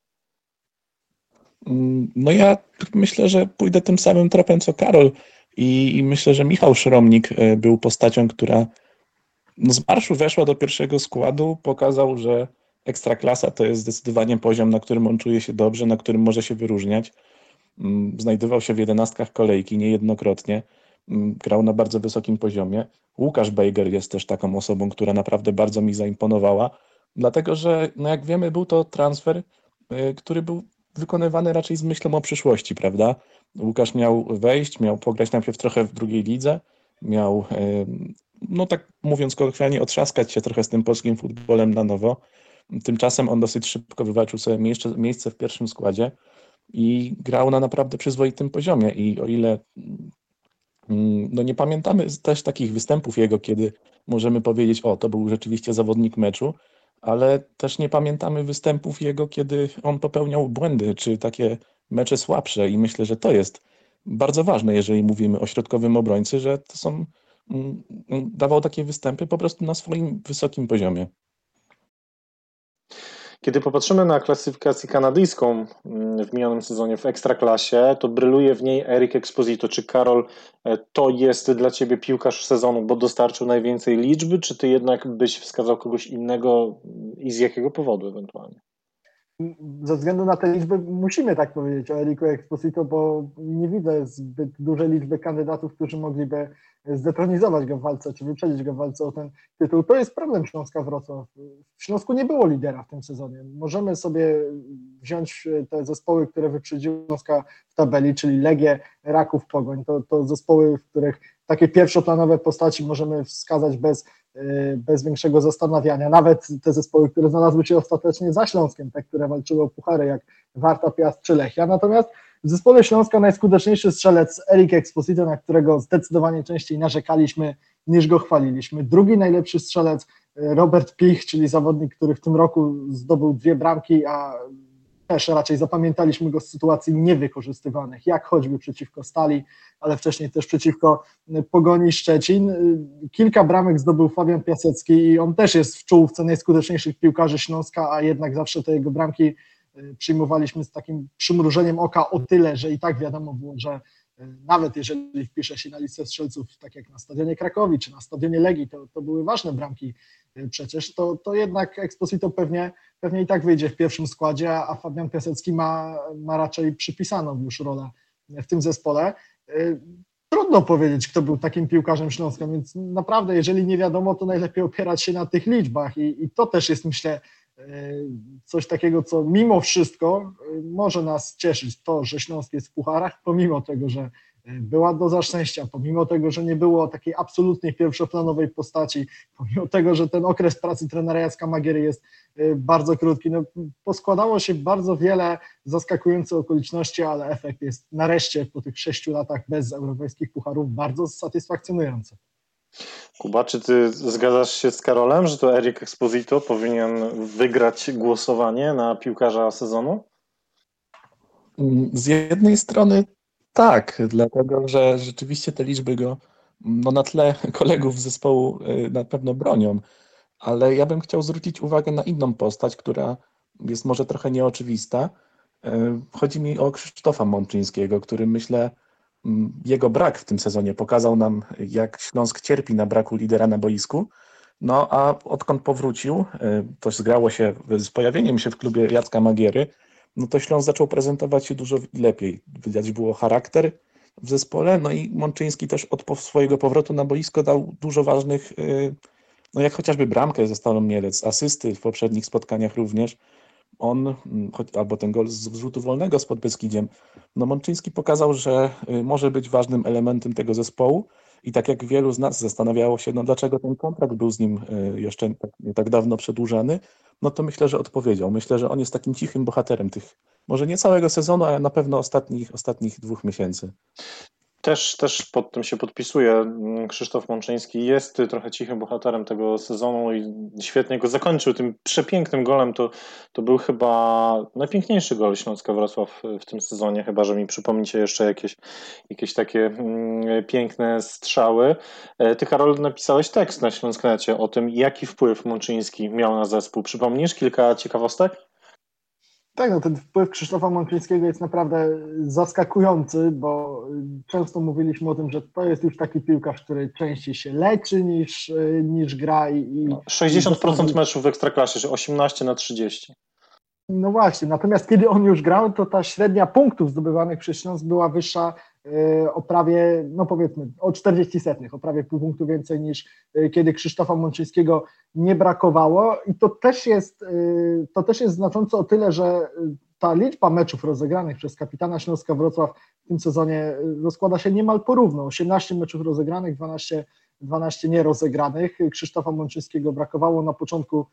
Mm, 1.67 2.13
no 2.17 2.31
ja 2.31 2.57
myślę, 2.95 3.29
że 3.29 3.47
pójdę 3.57 3.81
tym 3.81 3.99
samym 3.99 4.29
tropem 4.29 4.61
co 4.61 4.75
Karol 4.75 5.13
i, 5.57 5.97
i 5.97 6.03
myślę, 6.03 6.35
że 6.35 6.45
Michał 6.45 6.75
Szromnik 6.75 7.29
e, 7.33 7.57
był 7.57 7.79
postacią, 7.79 8.29
która 8.29 8.67
no 9.59 9.73
z 9.73 9.89
marszu 9.89 10.15
weszła 10.15 10.45
do 10.45 10.55
pierwszego 10.55 10.99
składu, 10.99 11.59
pokazał, 11.63 12.19
że 12.19 12.49
ekstraklasa 12.85 13.51
to 13.51 13.65
jest 13.65 13.81
zdecydowanie 13.81 14.39
poziom, 14.39 14.71
na 14.71 14.81
którym 14.81 15.07
on 15.07 15.19
czuje 15.19 15.41
się 15.41 15.53
dobrze, 15.53 15.87
na 15.87 15.97
którym 15.97 16.23
może 16.23 16.43
się 16.43 16.55
wyróżniać. 16.55 17.13
Mm, 17.79 18.21
znajdował 18.21 18.61
się 18.61 18.75
w 18.75 18.79
jedenastkach 18.79 19.33
kolejki 19.33 19.79
niejednokrotnie, 19.79 20.63
mm, 21.09 21.35
grał 21.35 21.63
na 21.63 21.73
bardzo 21.73 22.01
wysokim 22.01 22.39
poziomie. 22.39 22.87
Łukasz 23.19 23.51
Bejger 23.51 23.93
jest 23.93 24.13
też 24.13 24.27
taką 24.27 24.57
osobą, 24.57 24.91
która 24.91 25.13
naprawdę 25.13 25.53
bardzo 25.53 25.81
mi 25.81 25.95
zaimponowała, 25.95 26.71
dlatego 27.17 27.57
że, 27.57 27.89
no 27.97 28.09
jak 28.09 28.25
wiemy, 28.25 28.51
był 28.51 28.67
to 28.67 28.85
transfer, 28.85 29.43
e, 29.91 30.15
który 30.15 30.43
był 30.43 30.63
wykonywany 30.99 31.53
raczej 31.53 31.77
z 31.77 31.83
myślą 31.83 32.15
o 32.15 32.21
przyszłości, 32.21 32.75
prawda? 32.75 33.15
Łukasz 33.59 33.95
miał 33.95 34.25
wejść, 34.25 34.81
miał 34.81 34.99
pograć 34.99 35.33
najpierw 35.33 35.59
trochę 35.59 35.85
w 35.85 35.93
drugiej 35.93 36.23
lidze, 36.23 36.61
miał, 37.03 37.45
no 38.49 38.67
tak 38.67 38.89
mówiąc 39.03 39.37
kolokwialnie, 39.37 39.83
otrzaskać 39.83 40.33
się 40.33 40.41
trochę 40.41 40.65
z 40.65 40.69
tym 40.69 40.85
polskim 40.85 41.17
futbolem 41.17 41.75
na 41.75 41.85
nowo. 41.85 42.17
Tymczasem 42.85 43.29
on 43.29 43.41
dosyć 43.41 43.67
szybko 43.67 44.05
wywalczył 44.05 44.39
sobie 44.39 44.59
miejsce, 44.59 44.95
miejsce 44.97 45.31
w 45.31 45.37
pierwszym 45.37 45.69
składzie 45.69 46.11
i 46.73 47.17
grał 47.21 47.51
na 47.51 47.61
naprawdę 47.61 47.99
przyzwoitym 47.99 48.51
poziomie. 48.51 48.91
I 48.91 49.21
o 49.21 49.27
ile 49.27 49.59
mm, 50.89 51.29
no 51.33 51.43
nie 51.43 51.55
pamiętamy 51.55 52.07
też 52.23 52.43
takich 52.43 52.73
występów 52.73 53.19
jego, 53.19 53.39
kiedy 53.39 53.73
możemy 54.07 54.41
powiedzieć, 54.41 54.81
o, 54.81 54.97
to 54.97 55.09
był 55.09 55.29
rzeczywiście 55.29 55.75
zawodnik 55.75 56.17
meczu, 56.17 56.55
ale 57.01 57.39
też 57.57 57.79
nie 57.79 57.89
pamiętamy 57.89 58.45
występów 58.45 59.03
jego, 59.03 59.29
kiedy 59.29 59.69
on 59.83 59.99
popełniał 59.99 60.49
błędy, 60.49 60.95
czy 60.95 61.19
takie 61.19 61.59
mecze 61.91 62.17
słabsze 62.17 62.69
i 62.69 62.79
myślę, 62.79 63.05
że 63.05 63.17
to 63.17 63.33
jest 63.33 63.63
bardzo 64.07 64.45
ważne, 64.45 64.75
jeżeli 64.75 65.03
mówimy 65.03 65.41
o 65.41 65.47
środkowym 65.47 65.97
obrońcy, 65.97 66.41
że 66.41 66.59
to 66.59 66.77
są, 66.77 67.07
mm, 67.51 67.83
dawał 68.35 68.61
takie 68.61 68.85
występy 68.85 69.27
po 69.27 69.39
prostu 69.39 69.65
na 69.65 69.75
swoim 69.75 70.23
wysokim 70.27 70.69
poziomie. 70.69 71.07
Kiedy 73.41 73.61
popatrzymy 73.61 74.05
na 74.05 74.21
klasyfikację 74.21 74.89
kanadyjską 74.89 75.67
mm, 75.87 76.25
w 76.25 76.33
minionym 76.33 76.63
sezonie 76.63 76.97
w 76.97 77.07
Ekstraklasie, 77.07 77.97
to 78.01 78.09
bryluje 78.09 78.55
w 78.55 78.63
niej 78.63 78.85
Eric 78.87 79.17
Exposito. 79.17 79.69
Czy 79.69 79.85
Karol 79.85 80.27
e, 80.65 80.79
to 80.79 81.11
jest 81.11 81.53
dla 81.53 81.71
Ciebie 81.71 81.97
piłkarz 81.97 82.47
sezonu, 82.47 82.83
bo 82.83 82.97
dostarczył 82.97 83.47
najwięcej 83.47 83.97
liczby, 83.97 84.39
czy 84.39 84.57
Ty 84.57 84.69
jednak 84.69 85.09
byś 85.17 85.39
wskazał 85.39 85.77
kogoś 85.77 86.07
innego 86.07 86.81
i 87.17 87.31
z 87.31 87.39
jakiego 87.39 87.71
powodu 87.71 88.09
ewentualnie? 88.09 88.61
Ze 89.83 89.97
względu 89.97 90.25
na 90.25 90.37
te 90.37 90.53
liczby 90.53 90.79
musimy 90.79 91.37
tak 91.37 91.53
powiedzieć 91.53 91.91
o 91.91 92.01
Eriku 92.01 92.27
Exposito, 92.27 92.85
bo 92.85 93.29
nie 93.39 93.69
widzę 93.69 94.07
zbyt 94.07 94.51
dużej 94.59 94.89
liczby 94.89 95.19
kandydatów, 95.19 95.75
którzy 95.75 95.97
mogliby 95.97 96.51
zdetronizować 96.85 97.67
go 97.67 97.77
w 97.77 97.81
walce, 97.81 98.13
czy 98.13 98.25
wyprzedzić 98.25 98.63
go 98.63 98.73
w 98.73 98.77
walce 98.77 99.05
o 99.05 99.13
ten 99.13 99.31
tytuł. 99.59 99.83
To 99.83 99.97
jest 99.97 100.15
problem 100.15 100.47
Śląska 100.47 100.83
Wrocław. 100.83 101.27
W 101.77 101.85
Śląsku 101.85 102.13
nie 102.13 102.25
było 102.25 102.47
lidera 102.47 102.83
w 102.83 102.89
tym 102.89 103.03
sezonie. 103.03 103.45
Możemy 103.55 103.97
sobie 103.97 104.35
wziąć 105.03 105.49
te 105.71 105.85
zespoły, 105.85 106.27
które 106.27 106.49
wyprzedziły 106.49 107.05
Śląska 107.07 107.45
w 107.69 107.75
tabeli, 107.75 108.15
czyli 108.15 108.39
Legię, 108.39 108.81
Raków, 109.05 109.47
Pogoń. 109.47 109.85
To, 109.85 110.03
to 110.09 110.25
zespoły, 110.25 110.79
w 110.79 110.85
których 110.85 111.21
takie 111.47 111.69
pierwszoplanowe 111.69 112.39
postaci 112.39 112.87
możemy 112.87 113.25
wskazać 113.25 113.77
bez 113.77 114.05
bez 114.77 115.05
większego 115.05 115.41
zastanawiania. 115.41 116.09
Nawet 116.09 116.47
te 116.63 116.73
zespoły, 116.73 117.11
które 117.11 117.31
znalazły 117.31 117.67
się 117.67 117.77
ostatecznie 117.77 118.33
za 118.33 118.47
Śląskiem, 118.47 118.91
te, 118.91 119.03
które 119.03 119.29
walczyły 119.29 119.63
o 119.63 119.69
puchary, 119.69 120.07
jak 120.07 120.23
Warta, 120.55 120.91
Piast 120.91 121.21
czy 121.23 121.35
Lechia. 121.35 121.67
Natomiast 121.67 122.09
w 122.45 122.51
zespole 122.51 122.85
Śląska 122.85 123.21
najskuteczniejszy 123.21 123.93
strzelec 123.93 124.43
Erik 124.53 124.75
Exposito, 124.75 125.25
na 125.25 125.37
którego 125.37 125.81
zdecydowanie 125.81 126.45
częściej 126.45 126.79
narzekaliśmy 126.79 127.55
niż 127.87 128.07
go 128.07 128.19
chwaliliśmy. 128.19 128.85
Drugi 128.85 129.19
najlepszy 129.19 129.61
strzelec 129.61 130.03
y, 130.03 130.07
Robert 130.37 130.97
Pich, 130.97 131.27
czyli 131.27 131.49
zawodnik, 131.49 131.95
który 131.95 132.15
w 132.15 132.21
tym 132.21 132.37
roku 132.37 132.75
zdobył 132.91 133.35
dwie 133.35 133.57
bramki, 133.57 134.07
a 134.07 134.35
też 135.09 135.29
raczej 135.29 135.57
zapamiętaliśmy 135.57 136.31
go 136.31 136.41
z 136.41 136.49
sytuacji 136.49 136.95
niewykorzystywanych, 136.95 138.07
jak 138.07 138.25
choćby 138.25 138.59
przeciwko 138.59 139.03
Stali, 139.03 139.45
ale 139.81 139.97
wcześniej 139.97 140.31
też 140.31 140.47
przeciwko 140.47 141.03
Pogoni 141.51 141.93
Szczecin. 141.93 142.55
Kilka 143.13 143.45
bramek 143.45 143.81
zdobył 143.81 144.09
Fabian 144.09 144.43
Piasecki 144.43 144.93
i 144.93 145.19
on 145.19 145.35
też 145.35 145.55
jest 145.55 145.77
w 145.77 145.85
czołówce 145.85 146.25
najskuteczniejszych 146.25 146.99
piłkarzy 146.99 147.39
Śląska, 147.39 147.91
a 147.91 148.03
jednak 148.03 148.35
zawsze 148.35 148.63
te 148.63 148.73
jego 148.73 148.91
bramki 148.91 149.25
y, 149.79 149.97
przyjmowaliśmy 149.99 150.65
z 150.65 150.71
takim 150.71 151.09
przymrużeniem 151.17 151.79
oka 151.79 152.11
o 152.11 152.21
tyle, 152.21 152.57
że 152.57 152.71
i 152.71 152.79
tak 152.79 152.99
wiadomo 152.99 153.35
było, 153.35 153.55
że 153.57 153.81
nawet 154.47 154.77
jeżeli 154.77 155.27
wpisze 155.27 155.59
się 155.59 155.71
na 155.71 155.79
listę 155.79 156.07
strzelców, 156.07 156.57
tak 156.59 156.75
jak 156.75 156.89
na 156.91 156.99
stadionie 156.99 157.37
Krakowi 157.37 157.79
czy 157.79 157.93
na 157.93 158.01
stadionie 158.01 158.41
Legii, 158.41 158.69
to, 158.69 158.87
to 158.95 159.03
były 159.03 159.25
ważne 159.25 159.53
bramki 159.53 159.95
y, 160.37 160.49
przecież, 160.49 160.95
to, 160.95 161.17
to 161.17 161.35
jednak 161.35 161.79
Exposito 161.79 162.31
pewnie, 162.31 162.73
pewnie 163.01 163.23
i 163.23 163.27
tak 163.27 163.45
wyjdzie 163.45 163.69
w 163.69 163.77
pierwszym 163.77 164.07
składzie, 164.07 164.55
a 164.55 164.75
Fabian 164.75 165.11
Piasecki 165.11 165.53
ma, 165.53 165.99
ma 166.17 166.37
raczej 166.37 166.73
przypisaną 166.73 167.43
już 167.43 167.61
rolę 167.61 167.91
w 168.29 168.47
tym 168.47 168.63
zespole. 168.63 169.15
Y, 169.49 169.81
trudno 170.29 170.63
powiedzieć, 170.63 171.09
kto 171.09 171.23
był 171.23 171.39
takim 171.39 171.69
piłkarzem 171.69 172.11
Śląska, 172.11 172.47
więc 172.47 172.75
naprawdę, 172.75 173.37
jeżeli 173.37 173.67
nie 173.67 173.79
wiadomo, 173.79 174.15
to 174.15 174.27
najlepiej 174.27 174.65
opierać 174.65 175.03
się 175.03 175.13
na 175.13 175.27
tych 175.27 175.47
liczbach 175.47 175.97
i, 175.97 176.25
i 176.25 176.31
to 176.31 176.47
też 176.47 176.69
jest, 176.69 176.85
myślę, 176.85 177.21
coś 178.45 178.67
takiego, 178.67 179.03
co 179.03 179.25
mimo 179.25 179.61
wszystko 179.61 180.33
y, 180.59 180.63
może 180.63 181.03
nas 181.03 181.37
cieszyć, 181.37 181.83
to, 181.83 182.05
że 182.05 182.21
Śląsk 182.21 182.53
jest 182.53 182.69
w 182.69 182.73
pucharach, 182.73 183.23
pomimo 183.25 183.61
tego, 183.61 183.89
że 183.89 184.11
y, 184.49 184.61
była 184.61 184.95
doza 184.95 185.23
szczęścia, 185.23 185.67
pomimo 185.73 186.07
tego, 186.07 186.31
że 186.31 186.45
nie 186.45 186.57
było 186.57 186.89
takiej 186.89 187.15
absolutnie 187.17 187.73
pierwszoplanowej 187.73 188.49
postaci, 188.49 189.07
pomimo 189.37 189.67
tego, 189.67 189.95
że 189.95 190.09
ten 190.09 190.25
okres 190.25 190.61
pracy 190.61 190.89
trenera 190.89 191.21
Jacka 191.21 191.47
Magiery 191.47 191.81
jest 191.81 192.03
y, 192.39 192.57
bardzo 192.57 192.97
krótki, 192.97 193.31
no, 193.31 193.45
poskładało 193.85 194.39
się 194.39 194.55
bardzo 194.55 194.97
wiele 194.97 195.39
zaskakujących 195.65 196.39
okoliczności, 196.39 197.03
ale 197.03 197.29
efekt 197.29 197.63
jest 197.63 197.87
nareszcie 197.93 198.47
po 198.47 198.63
tych 198.63 198.79
sześciu 198.79 199.13
latach 199.13 199.41
bez 199.49 199.73
europejskich 199.73 200.33
pucharów 200.33 200.75
bardzo 200.75 201.07
satysfakcjonujący. 201.07 202.17
Kuba, 203.19 203.45
czy 203.45 203.61
ty 203.61 203.93
zgadzasz 203.93 204.51
się 204.51 204.71
z 204.71 204.83
Karolem, 204.83 205.27
że 205.27 205.39
to 205.39 205.57
Eric 205.57 205.83
Exposito 205.83 206.41
powinien 206.41 207.11
wygrać 207.27 207.91
głosowanie 207.93 208.75
na 208.75 208.97
piłkarza 208.97 209.51
sezonu? 209.51 210.05
Z 211.93 212.07
jednej 212.07 212.57
strony 212.57 213.05
tak, 213.53 214.03
dlatego 214.09 214.69
że 214.69 214.99
rzeczywiście 214.99 215.53
te 215.53 215.65
liczby 215.65 215.97
go 215.97 216.17
no, 216.61 216.91
na 216.91 217.03
tle 217.03 217.35
kolegów 217.53 217.99
z 217.99 218.03
zespołu 218.03 218.59
y, 218.63 218.91
na 218.91 219.05
pewno 219.05 219.35
bronią, 219.35 219.81
ale 220.39 220.75
ja 220.75 220.87
bym 220.87 221.01
chciał 221.01 221.23
zwrócić 221.23 221.61
uwagę 221.61 221.93
na 221.93 222.03
inną 222.03 222.35
postać, 222.35 222.77
która 222.77 223.17
jest 223.61 223.85
może 223.85 224.07
trochę 224.07 224.31
nieoczywista. 224.31 225.11
Y, 225.65 225.71
chodzi 226.13 226.41
mi 226.41 226.59
o 226.59 226.71
Krzysztofa 226.71 227.25
Mączyńskiego, 227.25 228.01
który 228.01 228.27
myślę 228.27 228.71
jego 229.65 229.91
brak 229.91 230.19
w 230.19 230.25
tym 230.25 230.39
sezonie 230.39 230.75
pokazał 230.75 231.17
nam, 231.17 231.43
jak 231.59 232.01
Śląsk 232.01 232.41
cierpi 232.41 232.75
na 232.75 232.87
braku 232.87 233.17
lidera 233.17 233.47
na 233.47 233.59
boisku. 233.59 234.09
No 234.61 234.89
a 234.91 235.19
odkąd 235.25 235.63
powrócił, 235.63 236.25
y, 236.35 236.65
to 236.81 236.91
zgrało 236.91 237.31
się 237.31 237.55
z 237.79 237.91
pojawieniem 237.91 238.39
się 238.39 238.51
w 238.51 238.57
klubie 238.57 238.87
Jacka 238.91 239.21
Magiery, 239.21 239.67
no 240.17 240.27
to 240.27 240.41
Śląsk 240.41 240.67
zaczął 240.67 240.89
prezentować 240.89 241.47
się 241.47 241.55
dużo 241.55 241.77
lepiej. 241.95 242.43
Widać 242.67 242.93
było 242.93 243.15
charakter 243.15 243.73
w 244.23 244.29
zespole, 244.29 244.79
no 244.79 244.91
i 244.91 245.11
Mączyński 245.11 245.69
też 245.69 245.85
od 245.85 246.21
swojego 246.21 246.59
powrotu 246.59 246.95
na 246.95 247.05
boisko 247.05 247.43
dał 247.43 247.75
dużo 247.81 248.05
ważnych, 248.05 248.53
y, 248.59 248.95
no 249.55 249.61
jak 249.61 249.73
chociażby 249.73 250.07
bramkę 250.07 250.47
ze 250.47 250.55
Stalą 250.55 250.81
Mielec, 250.81 251.25
asysty 251.25 251.75
w 251.75 251.81
poprzednich 251.81 252.27
spotkaniach 252.27 252.77
również 252.77 253.17
on, 253.79 254.15
mm, 254.27 254.51
albo 254.75 254.97
ten 254.97 255.13
gol 255.13 255.29
z 255.29 255.49
wrzutu 255.49 255.81
wolnego 255.81 256.19
z 256.19 256.25
Beskidziem, 256.25 256.89
no 257.37 257.47
Mączyński 257.47 257.91
pokazał, 257.91 258.35
że 258.35 258.71
y, 258.91 259.03
może 259.03 259.31
być 259.31 259.49
ważnym 259.49 259.87
elementem 259.87 260.33
tego 260.33 260.55
zespołu 260.55 261.09
I 261.43 261.53
tak 261.53 261.69
jak 261.69 261.85
wielu 261.85 262.13
z 262.13 262.19
nas 262.19 262.41
zastanawiało 262.41 262.99
się, 262.99 263.13
no 263.13 263.25
dlaczego 263.25 263.59
ten 263.59 263.77
kontrakt 263.77 264.15
był 264.15 264.31
z 264.31 264.39
nim 264.39 264.61
y, 264.95 265.01
jeszcze 265.01 265.35
tak, 265.35 265.51
tak 265.75 265.91
dawno 265.91 266.17
przedłużany, 266.17 266.81
no 267.23 267.31
to 267.31 267.43
myślę, 267.43 267.69
że 267.69 267.79
odpowiedział. 267.79 268.31
Myślę, 268.31 268.59
że 268.59 268.69
on 268.69 268.81
jest 268.81 268.93
takim 268.93 269.15
cichym 269.15 269.45
bohaterem 269.45 269.91
tych, 269.91 270.19
może 270.49 270.67
nie 270.67 270.77
całego 270.77 271.09
sezonu, 271.09 271.45
ale 271.45 271.61
na 271.61 271.71
pewno 271.71 271.99
ostatnich, 271.99 272.55
ostatnich 272.55 273.01
dwóch 273.01 273.25
miesięcy. 273.25 273.73
Też, 274.63 274.97
też 274.97 275.27
pod 275.33 275.53
tym 275.53 275.63
się 275.63 275.77
podpisuje. 275.77 276.45
Krzysztof 276.89 277.29
Mączyński 277.29 277.87
jest 277.87 278.23
trochę 278.31 278.51
cichym 278.51 278.79
bohaterem 278.79 279.25
tego 279.25 279.59
sezonu 279.59 280.13
i 280.13 280.35
świetnie 280.63 280.99
go 280.99 281.09
zakończył 281.09 281.55
tym 281.55 281.75
przepięknym 281.83 282.45
golem. 282.45 282.75
To, 282.75 282.91
to 283.33 283.43
był 283.43 283.59
chyba 283.59 284.35
najpiękniejszy 284.57 285.17
gol 285.17 285.37
Śląska 285.37 285.73
Wrocław 285.73 286.23
w 286.41 286.45
tym 286.45 286.61
sezonie, 286.61 287.05
chyba 287.05 287.25
że 287.25 287.35
mi 287.35 287.47
przypomnicie 287.47 287.99
jeszcze 287.99 288.25
jakieś, 288.25 288.57
jakieś 289.11 289.35
takie 289.35 289.67
mm, 289.67 290.45
piękne 290.45 291.03
strzały. 291.03 291.77
E, 292.19 292.37
ty, 292.37 292.47
Karol, 292.47 292.75
napisałeś 292.81 293.29
tekst 293.29 293.63
na 293.63 293.71
Śląsknecie 293.71 294.39
o 294.39 294.49
tym, 294.49 294.71
jaki 294.71 295.07
wpływ 295.07 295.45
Mączyński 295.45 296.11
miał 296.11 296.35
na 296.37 296.45
zespół. 296.45 296.83
Przypomnisz 296.83 297.35
kilka 297.35 297.75
ciekawostek? 297.75 298.48
Tak, 299.59 299.71
no 299.71 299.81
ten 299.81 299.97
wpływ 299.97 300.31
Krzysztofa 300.31 300.71
Mączyńskiego 300.71 301.27
jest 301.27 301.41
naprawdę 301.41 301.89
zaskakujący, 302.21 303.31
bo 303.31 303.83
często 304.27 304.61
mówiliśmy 304.61 305.11
o 305.11 305.15
tym, 305.15 305.31
że 305.31 305.43
to 305.43 305.65
jest 305.65 305.85
już 305.85 305.97
taki 305.97 306.21
piłkarz, 306.21 306.63
który 306.63 306.93
częściej 306.99 307.35
się 307.35 307.53
leczy 307.53 308.05
niż, 308.05 308.53
niż 308.83 309.17
gra. 309.17 309.51
I, 309.51 309.87
no, 309.89 310.03
60% 310.11 310.91
i 310.91 310.95
meczów 310.95 311.23
w 311.23 311.27
Ekstraklasie, 311.27 311.81
że 311.81 311.91
18 311.91 312.45
na 312.45 312.55
30. 312.55 313.13
No 313.89 314.11
właśnie, 314.11 314.49
natomiast 314.49 314.89
kiedy 314.89 315.09
on 315.09 315.25
już 315.25 315.43
grał, 315.43 315.73
to 315.73 315.87
ta 315.87 316.03
średnia 316.03 316.47
punktów 316.47 316.91
zdobywanych 316.91 317.39
przez 317.39 317.61
Śląsk 317.61 317.85
była 317.85 318.09
wyższa 318.09 318.55
o 319.35 319.43
prawie, 319.43 320.05
no 320.11 320.27
powiedzmy, 320.27 320.67
o 320.79 320.93
40 320.93 321.41
setnych, 321.41 321.75
o 321.75 321.79
prawie 321.79 322.05
pół 322.05 322.21
punktu 322.21 322.47
więcej 322.47 322.81
niż 322.81 323.07
e, 323.35 323.51
kiedy 323.51 323.73
Krzysztofa 323.73 324.15
Mączyńskiego 324.15 324.85
nie 325.15 325.35
brakowało 325.35 326.17
i 326.27 326.35
to 326.35 326.49
też 326.49 326.87
jest, 326.87 327.23
e, 327.23 327.27
to 327.95 328.03
też 328.03 328.21
jest 328.21 328.35
znaczące 328.35 328.77
o 328.77 328.85
tyle, 328.85 329.13
że 329.13 329.49
ta 329.99 330.15
liczba 330.15 330.51
meczów 330.51 330.85
rozegranych 330.85 331.37
przez 331.37 331.57
kapitana 331.57 331.99
Śląska 331.99 332.35
Wrocław 332.35 332.71
w 333.05 333.09
tym 333.09 333.21
sezonie 333.21 333.77
rozkłada 334.03 334.39
się 334.39 334.53
niemal 334.53 334.81
porówno, 334.81 335.25
18 335.25 335.75
meczów 335.75 336.03
rozegranych, 336.03 336.57
12 336.57 337.05
12 337.41 337.89
nierozegranych. 337.89 338.79
Krzysztofa 338.91 339.33
Mączyńskiego 339.33 339.93
brakowało 339.93 340.43
na 340.43 340.53
początku 340.53 341.07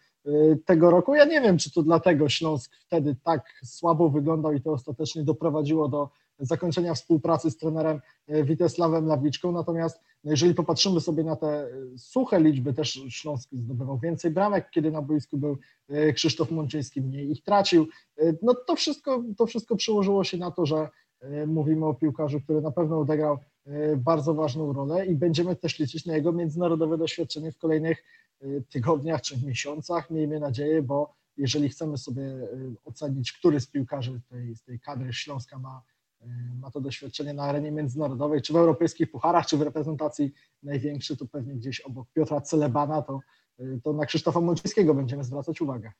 tego 0.65 0.91
roku. 0.91 1.15
Ja 1.15 1.25
nie 1.25 1.41
wiem, 1.41 1.57
czy 1.57 1.73
to 1.73 1.83
dlatego 1.83 2.29
Śląsk 2.29 2.75
wtedy 2.75 3.15
tak 3.23 3.41
słabo 3.63 4.09
wyglądał 4.09 4.53
i 4.53 4.61
to 4.61 4.71
ostatecznie 4.71 5.23
doprowadziło 5.23 5.87
do 5.87 6.09
zakończenia 6.39 6.93
współpracy 6.93 7.51
z 7.51 7.57
trenerem 7.57 8.01
y, 8.29 8.43
Witesławem 8.43 9.05
Lawiczką. 9.05 9.51
Natomiast 9.51 10.01
no, 10.23 10.31
jeżeli 10.31 10.53
popatrzymy 10.53 11.01
sobie 11.01 11.23
na 11.23 11.35
te 11.35 11.67
y, 11.67 11.97
suche 11.97 12.39
liczby, 12.39 12.73
też 12.73 13.01
Śląsk 13.09 13.49
zdobywał 13.51 13.99
więcej 13.99 14.31
bramek, 14.31 14.69
kiedy 14.71 14.91
na 14.91 15.01
boisku 15.01 15.37
był 15.37 15.57
Krzysztof 16.15 16.51
Mączyński, 16.51 17.01
mniej 17.01 17.31
ich 17.31 17.43
tracił. 17.43 17.87
No 18.41 18.55
to 18.67 18.75
wszystko, 18.75 19.23
to 19.37 19.45
wszystko 19.45 19.75
przełożyło 19.75 20.23
się 20.23 20.37
na 20.37 20.51
to, 20.51 20.65
że 20.65 20.89
mówimy 21.47 21.85
o 21.85 21.93
piłkarzu, 21.93 22.41
który 22.41 22.61
na 22.61 22.71
pewno 22.71 22.99
odegrał 22.99 23.37
E, 23.65 23.97
bardzo 23.97 24.33
ważną 24.33 24.73
rolę 24.73 25.05
i 25.05 25.15
będziemy 25.15 25.55
też 25.55 25.79
liczyć 25.79 26.05
na 26.05 26.15
jego 26.15 26.31
międzynarodowe 26.31 26.97
doświadczenie 26.97 27.51
w 27.51 27.57
kolejnych 27.57 28.03
e, 28.41 28.61
tygodniach 28.61 29.21
czy 29.21 29.45
miesiącach, 29.45 30.09
miejmy 30.09 30.39
nadzieję, 30.39 30.81
bo 30.81 31.15
jeżeli 31.37 31.69
chcemy 31.69 31.97
sobie 31.97 32.23
e, 32.23 32.47
ocenić, 32.85 33.33
który 33.33 33.59
z 33.59 33.67
piłkarzy 33.67 34.21
tej, 34.29 34.55
z 34.55 34.63
tej 34.63 34.79
kadry 34.79 35.13
Śląska 35.13 35.59
ma, 35.59 35.81
ma 36.59 36.71
to 36.71 36.81
doświadczenie 36.81 37.33
na 37.33 37.43
arenie 37.43 37.71
międzynarodowej, 37.71 38.41
czy 38.41 38.53
w 38.53 38.55
europejskich 38.55 39.11
pucharach, 39.11 39.45
czy 39.45 39.57
w 39.57 39.61
reprezentacji 39.61 40.33
największy, 40.63 41.17
to 41.17 41.25
pewnie 41.25 41.55
gdzieś 41.55 41.81
obok 41.81 42.07
Piotra 42.13 42.41
Celebana, 42.41 43.01
to 43.01 43.19
to 43.83 43.93
na 43.93 44.05
Krzysztofa 44.05 44.41
Mączyńskiego 44.41 44.93
będziemy 44.93 45.23
zwracać 45.23 45.61
uwagę. 45.61 45.91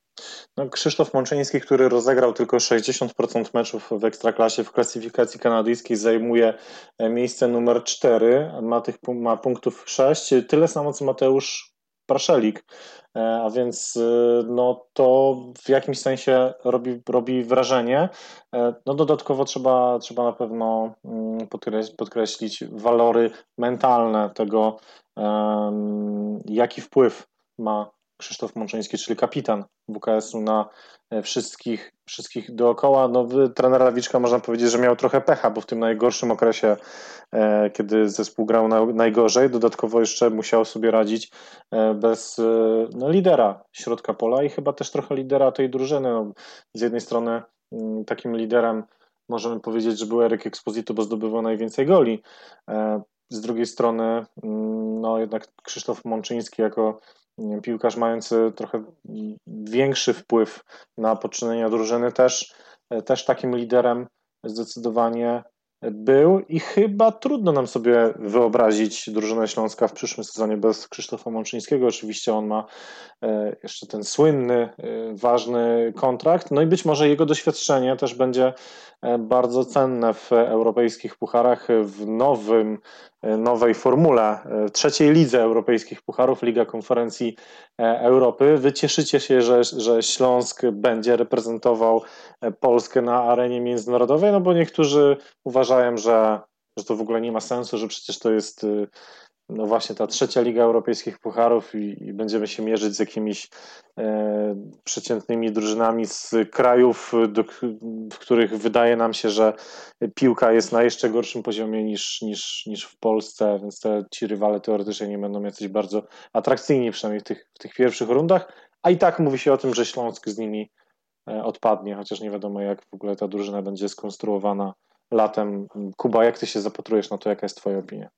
No, 0.57 0.69
Krzysztof 0.69 1.13
Mączyński, 1.13 1.61
który 1.61 1.89
rozegrał 1.89 2.33
tylko 2.33 2.57
60% 2.57 3.53
meczów 3.53 3.89
w 3.91 4.05
Ekstraklasie 4.05 4.63
w 4.63 4.71
klasyfikacji 4.71 5.39
kanadyjskiej, 5.39 5.97
zajmuje 5.97 6.53
e, 6.97 7.09
miejsce 7.09 7.47
numer 7.47 7.83
4, 7.83 8.51
ma, 8.61 8.81
tych, 8.81 8.95
ma 9.07 9.37
punktów 9.37 9.83
6, 9.87 10.33
tyle 10.47 10.67
samo 10.67 10.93
co 10.93 11.05
Mateusz 11.05 11.74
Praszelik, 12.05 12.65
e, 13.15 13.41
a 13.43 13.49
więc 13.49 13.97
e, 13.97 14.01
no, 14.47 14.85
to 14.93 15.35
w 15.63 15.69
jakimś 15.69 15.99
sensie 15.99 16.53
robi, 16.63 17.01
robi 17.09 17.43
wrażenie. 17.43 18.09
No, 18.85 18.93
dodatkowo 18.93 19.45
trzeba, 19.45 19.99
trzeba 19.99 20.23
na 20.23 20.33
pewno 20.33 20.93
mm, 21.05 21.47
podkreślić 21.97 22.63
walory 22.71 23.31
mentalne 23.57 24.29
tego, 24.29 24.77
jaki 26.45 26.81
wpływ 26.81 27.27
ma 27.59 27.91
Krzysztof 28.17 28.55
Mączyński, 28.55 28.97
czyli 28.97 29.17
kapitan 29.17 29.63
WKS-u 29.89 30.41
na 30.41 30.69
e, 31.09 31.21
wszystkich, 31.21 31.93
wszystkich 32.05 32.55
dookoła. 32.55 33.07
No, 33.07 33.27
trener 33.55 33.81
Lawiczka 33.81 34.19
można 34.19 34.39
powiedzieć, 34.39 34.71
że 34.71 34.77
miał 34.77 34.95
trochę 34.95 35.21
pecha, 35.21 35.49
bo 35.49 35.61
w 35.61 35.65
tym 35.65 35.79
najgorszym 35.79 36.31
okresie, 36.31 36.77
e, 37.31 37.69
kiedy 37.69 38.09
zespół 38.09 38.45
grał 38.45 38.67
na, 38.67 38.85
najgorzej, 38.85 39.49
dodatkowo 39.49 39.99
jeszcze 39.99 40.29
musiał 40.29 40.65
sobie 40.65 40.91
radzić 40.91 41.31
e, 41.71 41.93
bez 41.93 42.41
no, 42.93 43.09
lidera 43.09 43.63
środka 43.71 44.13
pola 44.13 44.43
i 44.43 44.49
chyba 44.49 44.73
też 44.73 44.91
trochę 44.91 45.15
lidera 45.15 45.51
tej 45.51 45.69
drużyny. 45.69 46.09
No, 46.09 46.31
z 46.73 46.81
jednej 46.81 47.01
strony 47.01 47.41
mm, 47.71 48.05
takim 48.05 48.37
liderem 48.37 48.83
możemy 49.29 49.59
powiedzieć, 49.59 49.99
że 49.99 50.05
był 50.05 50.21
Eryk 50.21 50.47
Exposito, 50.47 50.93
bo 50.93 51.03
zdobywał 51.03 51.41
najwięcej 51.41 51.85
goli. 51.85 52.23
Z 53.29 53.41
drugiej 53.41 53.65
strony, 53.65 54.25
mm, 54.43 55.01
no 55.01 55.19
jednak 55.19 55.47
Krzysztof 55.63 56.05
Mączyński 56.05 56.61
jako 56.61 56.99
piłkarz 57.63 57.97
mający 57.97 58.51
trochę 58.55 58.83
większy 59.47 60.13
wpływ 60.13 60.63
na 60.97 61.15
poczynienia 61.15 61.69
drużyny, 61.69 62.11
też, 62.11 62.55
też 63.05 63.25
takim 63.25 63.55
liderem 63.55 64.07
zdecydowanie 64.43 65.43
był 65.91 66.39
i 66.39 66.59
chyba 66.59 67.11
trudno 67.11 67.51
nam 67.51 67.67
sobie 67.67 68.13
wyobrazić 68.19 69.09
drużynę 69.09 69.47
Śląska 69.47 69.87
w 69.87 69.93
przyszłym 69.93 70.23
sezonie 70.23 70.57
bez 70.57 70.87
Krzysztofa 70.87 71.29
Mączyńskiego. 71.29 71.87
Oczywiście 71.87 72.33
on 72.33 72.47
ma 72.47 72.65
e, 73.21 73.55
jeszcze 73.63 73.87
ten 73.87 74.03
słynny, 74.03 74.55
e, 74.55 74.69
ważny 75.13 75.93
kontrakt, 75.95 76.51
no 76.51 76.61
i 76.61 76.65
być 76.65 76.85
może 76.85 77.09
jego 77.09 77.25
doświadczenie 77.25 77.95
też 77.95 78.15
będzie 78.15 78.53
e, 79.01 79.17
bardzo 79.17 79.65
cenne 79.65 80.13
w 80.13 80.31
europejskich 80.31 81.15
pucharach, 81.15 81.67
w 81.81 82.07
nowym, 82.07 82.77
nowej 83.37 83.73
formule, 83.73 84.39
trzeciej 84.73 85.11
lidze 85.11 85.41
europejskich 85.41 86.01
pucharów, 86.01 86.43
Liga 86.43 86.65
Konferencji 86.65 87.35
Europy. 87.79 88.57
Wy 88.57 88.73
cieszycie 88.73 89.19
się, 89.19 89.41
że, 89.41 89.63
że 89.63 90.03
Śląsk 90.03 90.61
będzie 90.71 91.17
reprezentował 91.17 92.01
Polskę 92.59 93.01
na 93.01 93.23
arenie 93.23 93.61
międzynarodowej, 93.61 94.31
no 94.31 94.41
bo 94.41 94.53
niektórzy 94.53 95.17
uważają, 95.43 95.97
że, 95.97 96.39
że 96.77 96.85
to 96.85 96.95
w 96.95 97.01
ogóle 97.01 97.21
nie 97.21 97.31
ma 97.31 97.39
sensu, 97.39 97.77
że 97.77 97.87
przecież 97.87 98.19
to 98.19 98.31
jest 98.31 98.65
no 99.49 99.65
właśnie 99.65 99.95
ta 99.95 100.07
trzecia 100.07 100.41
Liga 100.41 100.63
Europejskich 100.63 101.19
Pucharów 101.19 101.75
i, 101.75 102.03
i 102.03 102.13
będziemy 102.13 102.47
się 102.47 102.63
mierzyć 102.63 102.95
z 102.95 102.99
jakimiś 102.99 103.49
e, 103.99 104.55
przeciętnymi 104.83 105.51
drużynami 105.51 106.05
z 106.05 106.35
krajów, 106.51 107.13
do, 107.29 107.43
w 108.13 108.17
których 108.19 108.57
wydaje 108.57 108.95
nam 108.95 109.13
się, 109.13 109.29
że 109.29 109.53
piłka 110.15 110.51
jest 110.51 110.71
na 110.71 110.83
jeszcze 110.83 111.09
gorszym 111.09 111.43
poziomie 111.43 111.83
niż, 111.83 112.21
niż, 112.21 112.65
niż 112.65 112.83
w 112.83 112.97
Polsce, 112.99 113.59
więc 113.61 113.79
te, 113.79 114.03
ci 114.11 114.27
rywale 114.27 114.59
teoretycznie 114.59 115.07
nie 115.07 115.17
będą 115.17 115.43
jacyś 115.43 115.67
bardzo 115.67 116.03
atrakcyjni, 116.33 116.91
przynajmniej 116.91 117.19
w 117.19 117.23
tych, 117.23 117.49
w 117.53 117.59
tych 117.59 117.73
pierwszych 117.73 118.09
rundach, 118.09 118.53
a 118.83 118.89
i 118.89 118.97
tak 118.97 119.19
mówi 119.19 119.37
się 119.37 119.53
o 119.53 119.57
tym, 119.57 119.73
że 119.73 119.85
Śląsk 119.85 120.29
z 120.29 120.37
nimi 120.37 120.71
e, 121.29 121.43
odpadnie, 121.43 121.95
chociaż 121.95 122.21
nie 122.21 122.31
wiadomo 122.31 122.61
jak 122.61 122.85
w 122.85 122.93
ogóle 122.93 123.15
ta 123.15 123.27
drużyna 123.27 123.61
będzie 123.61 123.89
skonstruowana 123.89 124.73
latem. 125.11 125.67
Kuba, 125.97 126.25
jak 126.25 126.39
ty 126.39 126.47
się 126.47 126.61
zapatrujesz 126.61 127.09
na 127.09 127.17
to, 127.17 127.29
jaka 127.29 127.45
jest 127.45 127.57
twoja 127.57 127.77
opinia? 127.77 128.09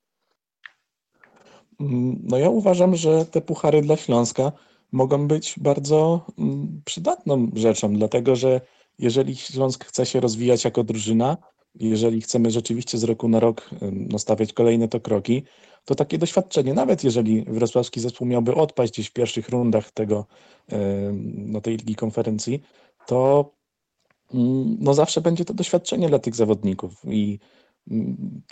No 2.24 2.38
ja 2.38 2.50
uważam, 2.50 2.96
że 2.96 3.26
te 3.26 3.42
puchary 3.42 3.82
dla 3.82 3.98
Śląska 3.98 4.52
mogą 4.92 5.28
być 5.28 5.56
bardzo 5.58 6.26
mm, 6.40 6.82
przydatną 6.86 7.50
rzeczą, 7.54 7.94
dlatego 7.94 8.36
że 8.36 8.62
jeżeli 9.00 9.36
Śląsk 9.36 9.86
chce 9.86 10.06
się 10.06 10.20
rozwijać 10.20 10.66
jako 10.66 10.84
drużyna, 10.84 11.38
jeżeli 11.76 12.22
chcemy 12.22 12.52
rzeczywiście 12.52 12.98
z 12.98 13.04
roku 13.04 13.28
na 13.28 13.40
rok 13.40 13.70
no, 13.92 14.20
stawiać 14.20 14.54
kolejne 14.54 14.88
to 14.88 15.00
kroki, 15.00 15.44
to 15.86 15.96
takie 15.96 16.18
doświadczenie, 16.18 16.74
nawet 16.74 17.04
jeżeli 17.04 17.44
wrocławski 17.44 18.00
zespół 18.00 18.28
miałby 18.28 18.56
odpaść 18.56 18.94
gdzieś 18.94 19.08
w 19.08 19.14
pierwszych 19.14 19.50
rundach 19.50 19.92
tego, 19.92 20.26
no, 21.24 21.62
tej 21.62 21.78
ligi 21.78 21.96
konferencji, 21.96 22.62
to 23.08 23.52
mm, 24.34 24.78
no 24.80 24.94
zawsze 24.94 25.22
będzie 25.22 25.46
to 25.46 25.54
doświadczenie 25.54 26.10
dla 26.10 26.20
tych 26.20 26.36
zawodników 26.36 26.94
i 27.06 27.40
Mm, 27.40 27.67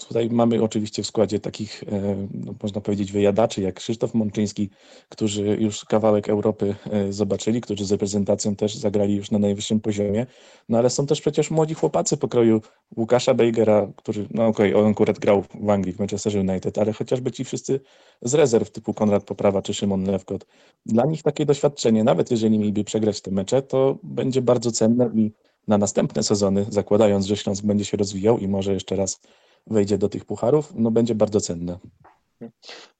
tutaj 0.07 0.29
mamy 0.29 0.63
oczywiście 0.63 1.03
w 1.03 1.07
składzie 1.07 1.39
takich, 1.39 1.83
e, 1.83 2.27
no, 2.33 2.55
można 2.63 2.81
powiedzieć, 2.81 3.11
wyjadaczy 3.11 3.61
jak 3.61 3.75
Krzysztof 3.75 4.13
Mączyński, 4.13 4.69
którzy 5.09 5.57
już 5.59 5.85
kawałek 5.85 6.29
Europy 6.29 6.75
e, 6.91 7.13
zobaczyli, 7.13 7.61
którzy 7.61 7.85
z 7.85 7.91
reprezentacją 7.91 8.55
też 8.55 8.75
zagrali 8.75 9.15
już 9.15 9.31
na 9.31 9.39
najwyższym 9.39 9.79
poziomie. 9.79 10.25
No 10.69 10.77
ale 10.77 10.89
są 10.89 11.05
też 11.05 11.21
przecież 11.21 11.51
młodzi 11.51 11.73
chłopacy 11.73 12.17
pokroju 12.17 12.61
Łukasza 12.97 13.33
Bejgera, 13.33 13.91
który, 13.95 14.27
no 14.31 14.47
okej, 14.47 14.73
okay, 14.73 14.85
on 14.85 14.91
akurat 14.91 15.19
grał 15.19 15.43
w 15.61 15.69
Anglii, 15.69 15.93
w 15.93 15.99
Manchester 15.99 16.37
United, 16.37 16.77
ale 16.77 16.93
chociażby 16.93 17.31
ci 17.31 17.43
wszyscy 17.43 17.79
z 18.21 18.33
rezerw 18.33 18.71
typu 18.71 18.93
Konrad 18.93 19.23
Poprawa 19.23 19.61
czy 19.61 19.73
Szymon 19.73 20.03
Lewkot. 20.03 20.45
Dla 20.85 21.05
nich 21.05 21.23
takie 21.23 21.45
doświadczenie, 21.45 22.03
nawet 22.03 22.31
jeżeli 22.31 22.59
mieliby 22.59 22.83
przegrać 22.83 23.21
te 23.21 23.31
mecze, 23.31 23.61
to 23.61 23.97
będzie 24.03 24.41
bardzo 24.41 24.71
cenne 24.71 25.11
i 25.15 25.31
na 25.67 25.77
następne 25.77 26.23
sezony, 26.23 26.65
zakładając, 26.69 27.25
że 27.25 27.37
Śląsk 27.37 27.65
będzie 27.65 27.85
się 27.85 27.97
rozwijał 27.97 28.37
i 28.37 28.47
może 28.47 28.73
jeszcze 28.73 28.95
raz 28.95 29.19
wejdzie 29.67 29.97
do 29.97 30.09
tych 30.09 30.25
pucharów, 30.25 30.73
no 30.75 30.91
będzie 30.91 31.15
bardzo 31.15 31.41
cenne. 31.41 31.79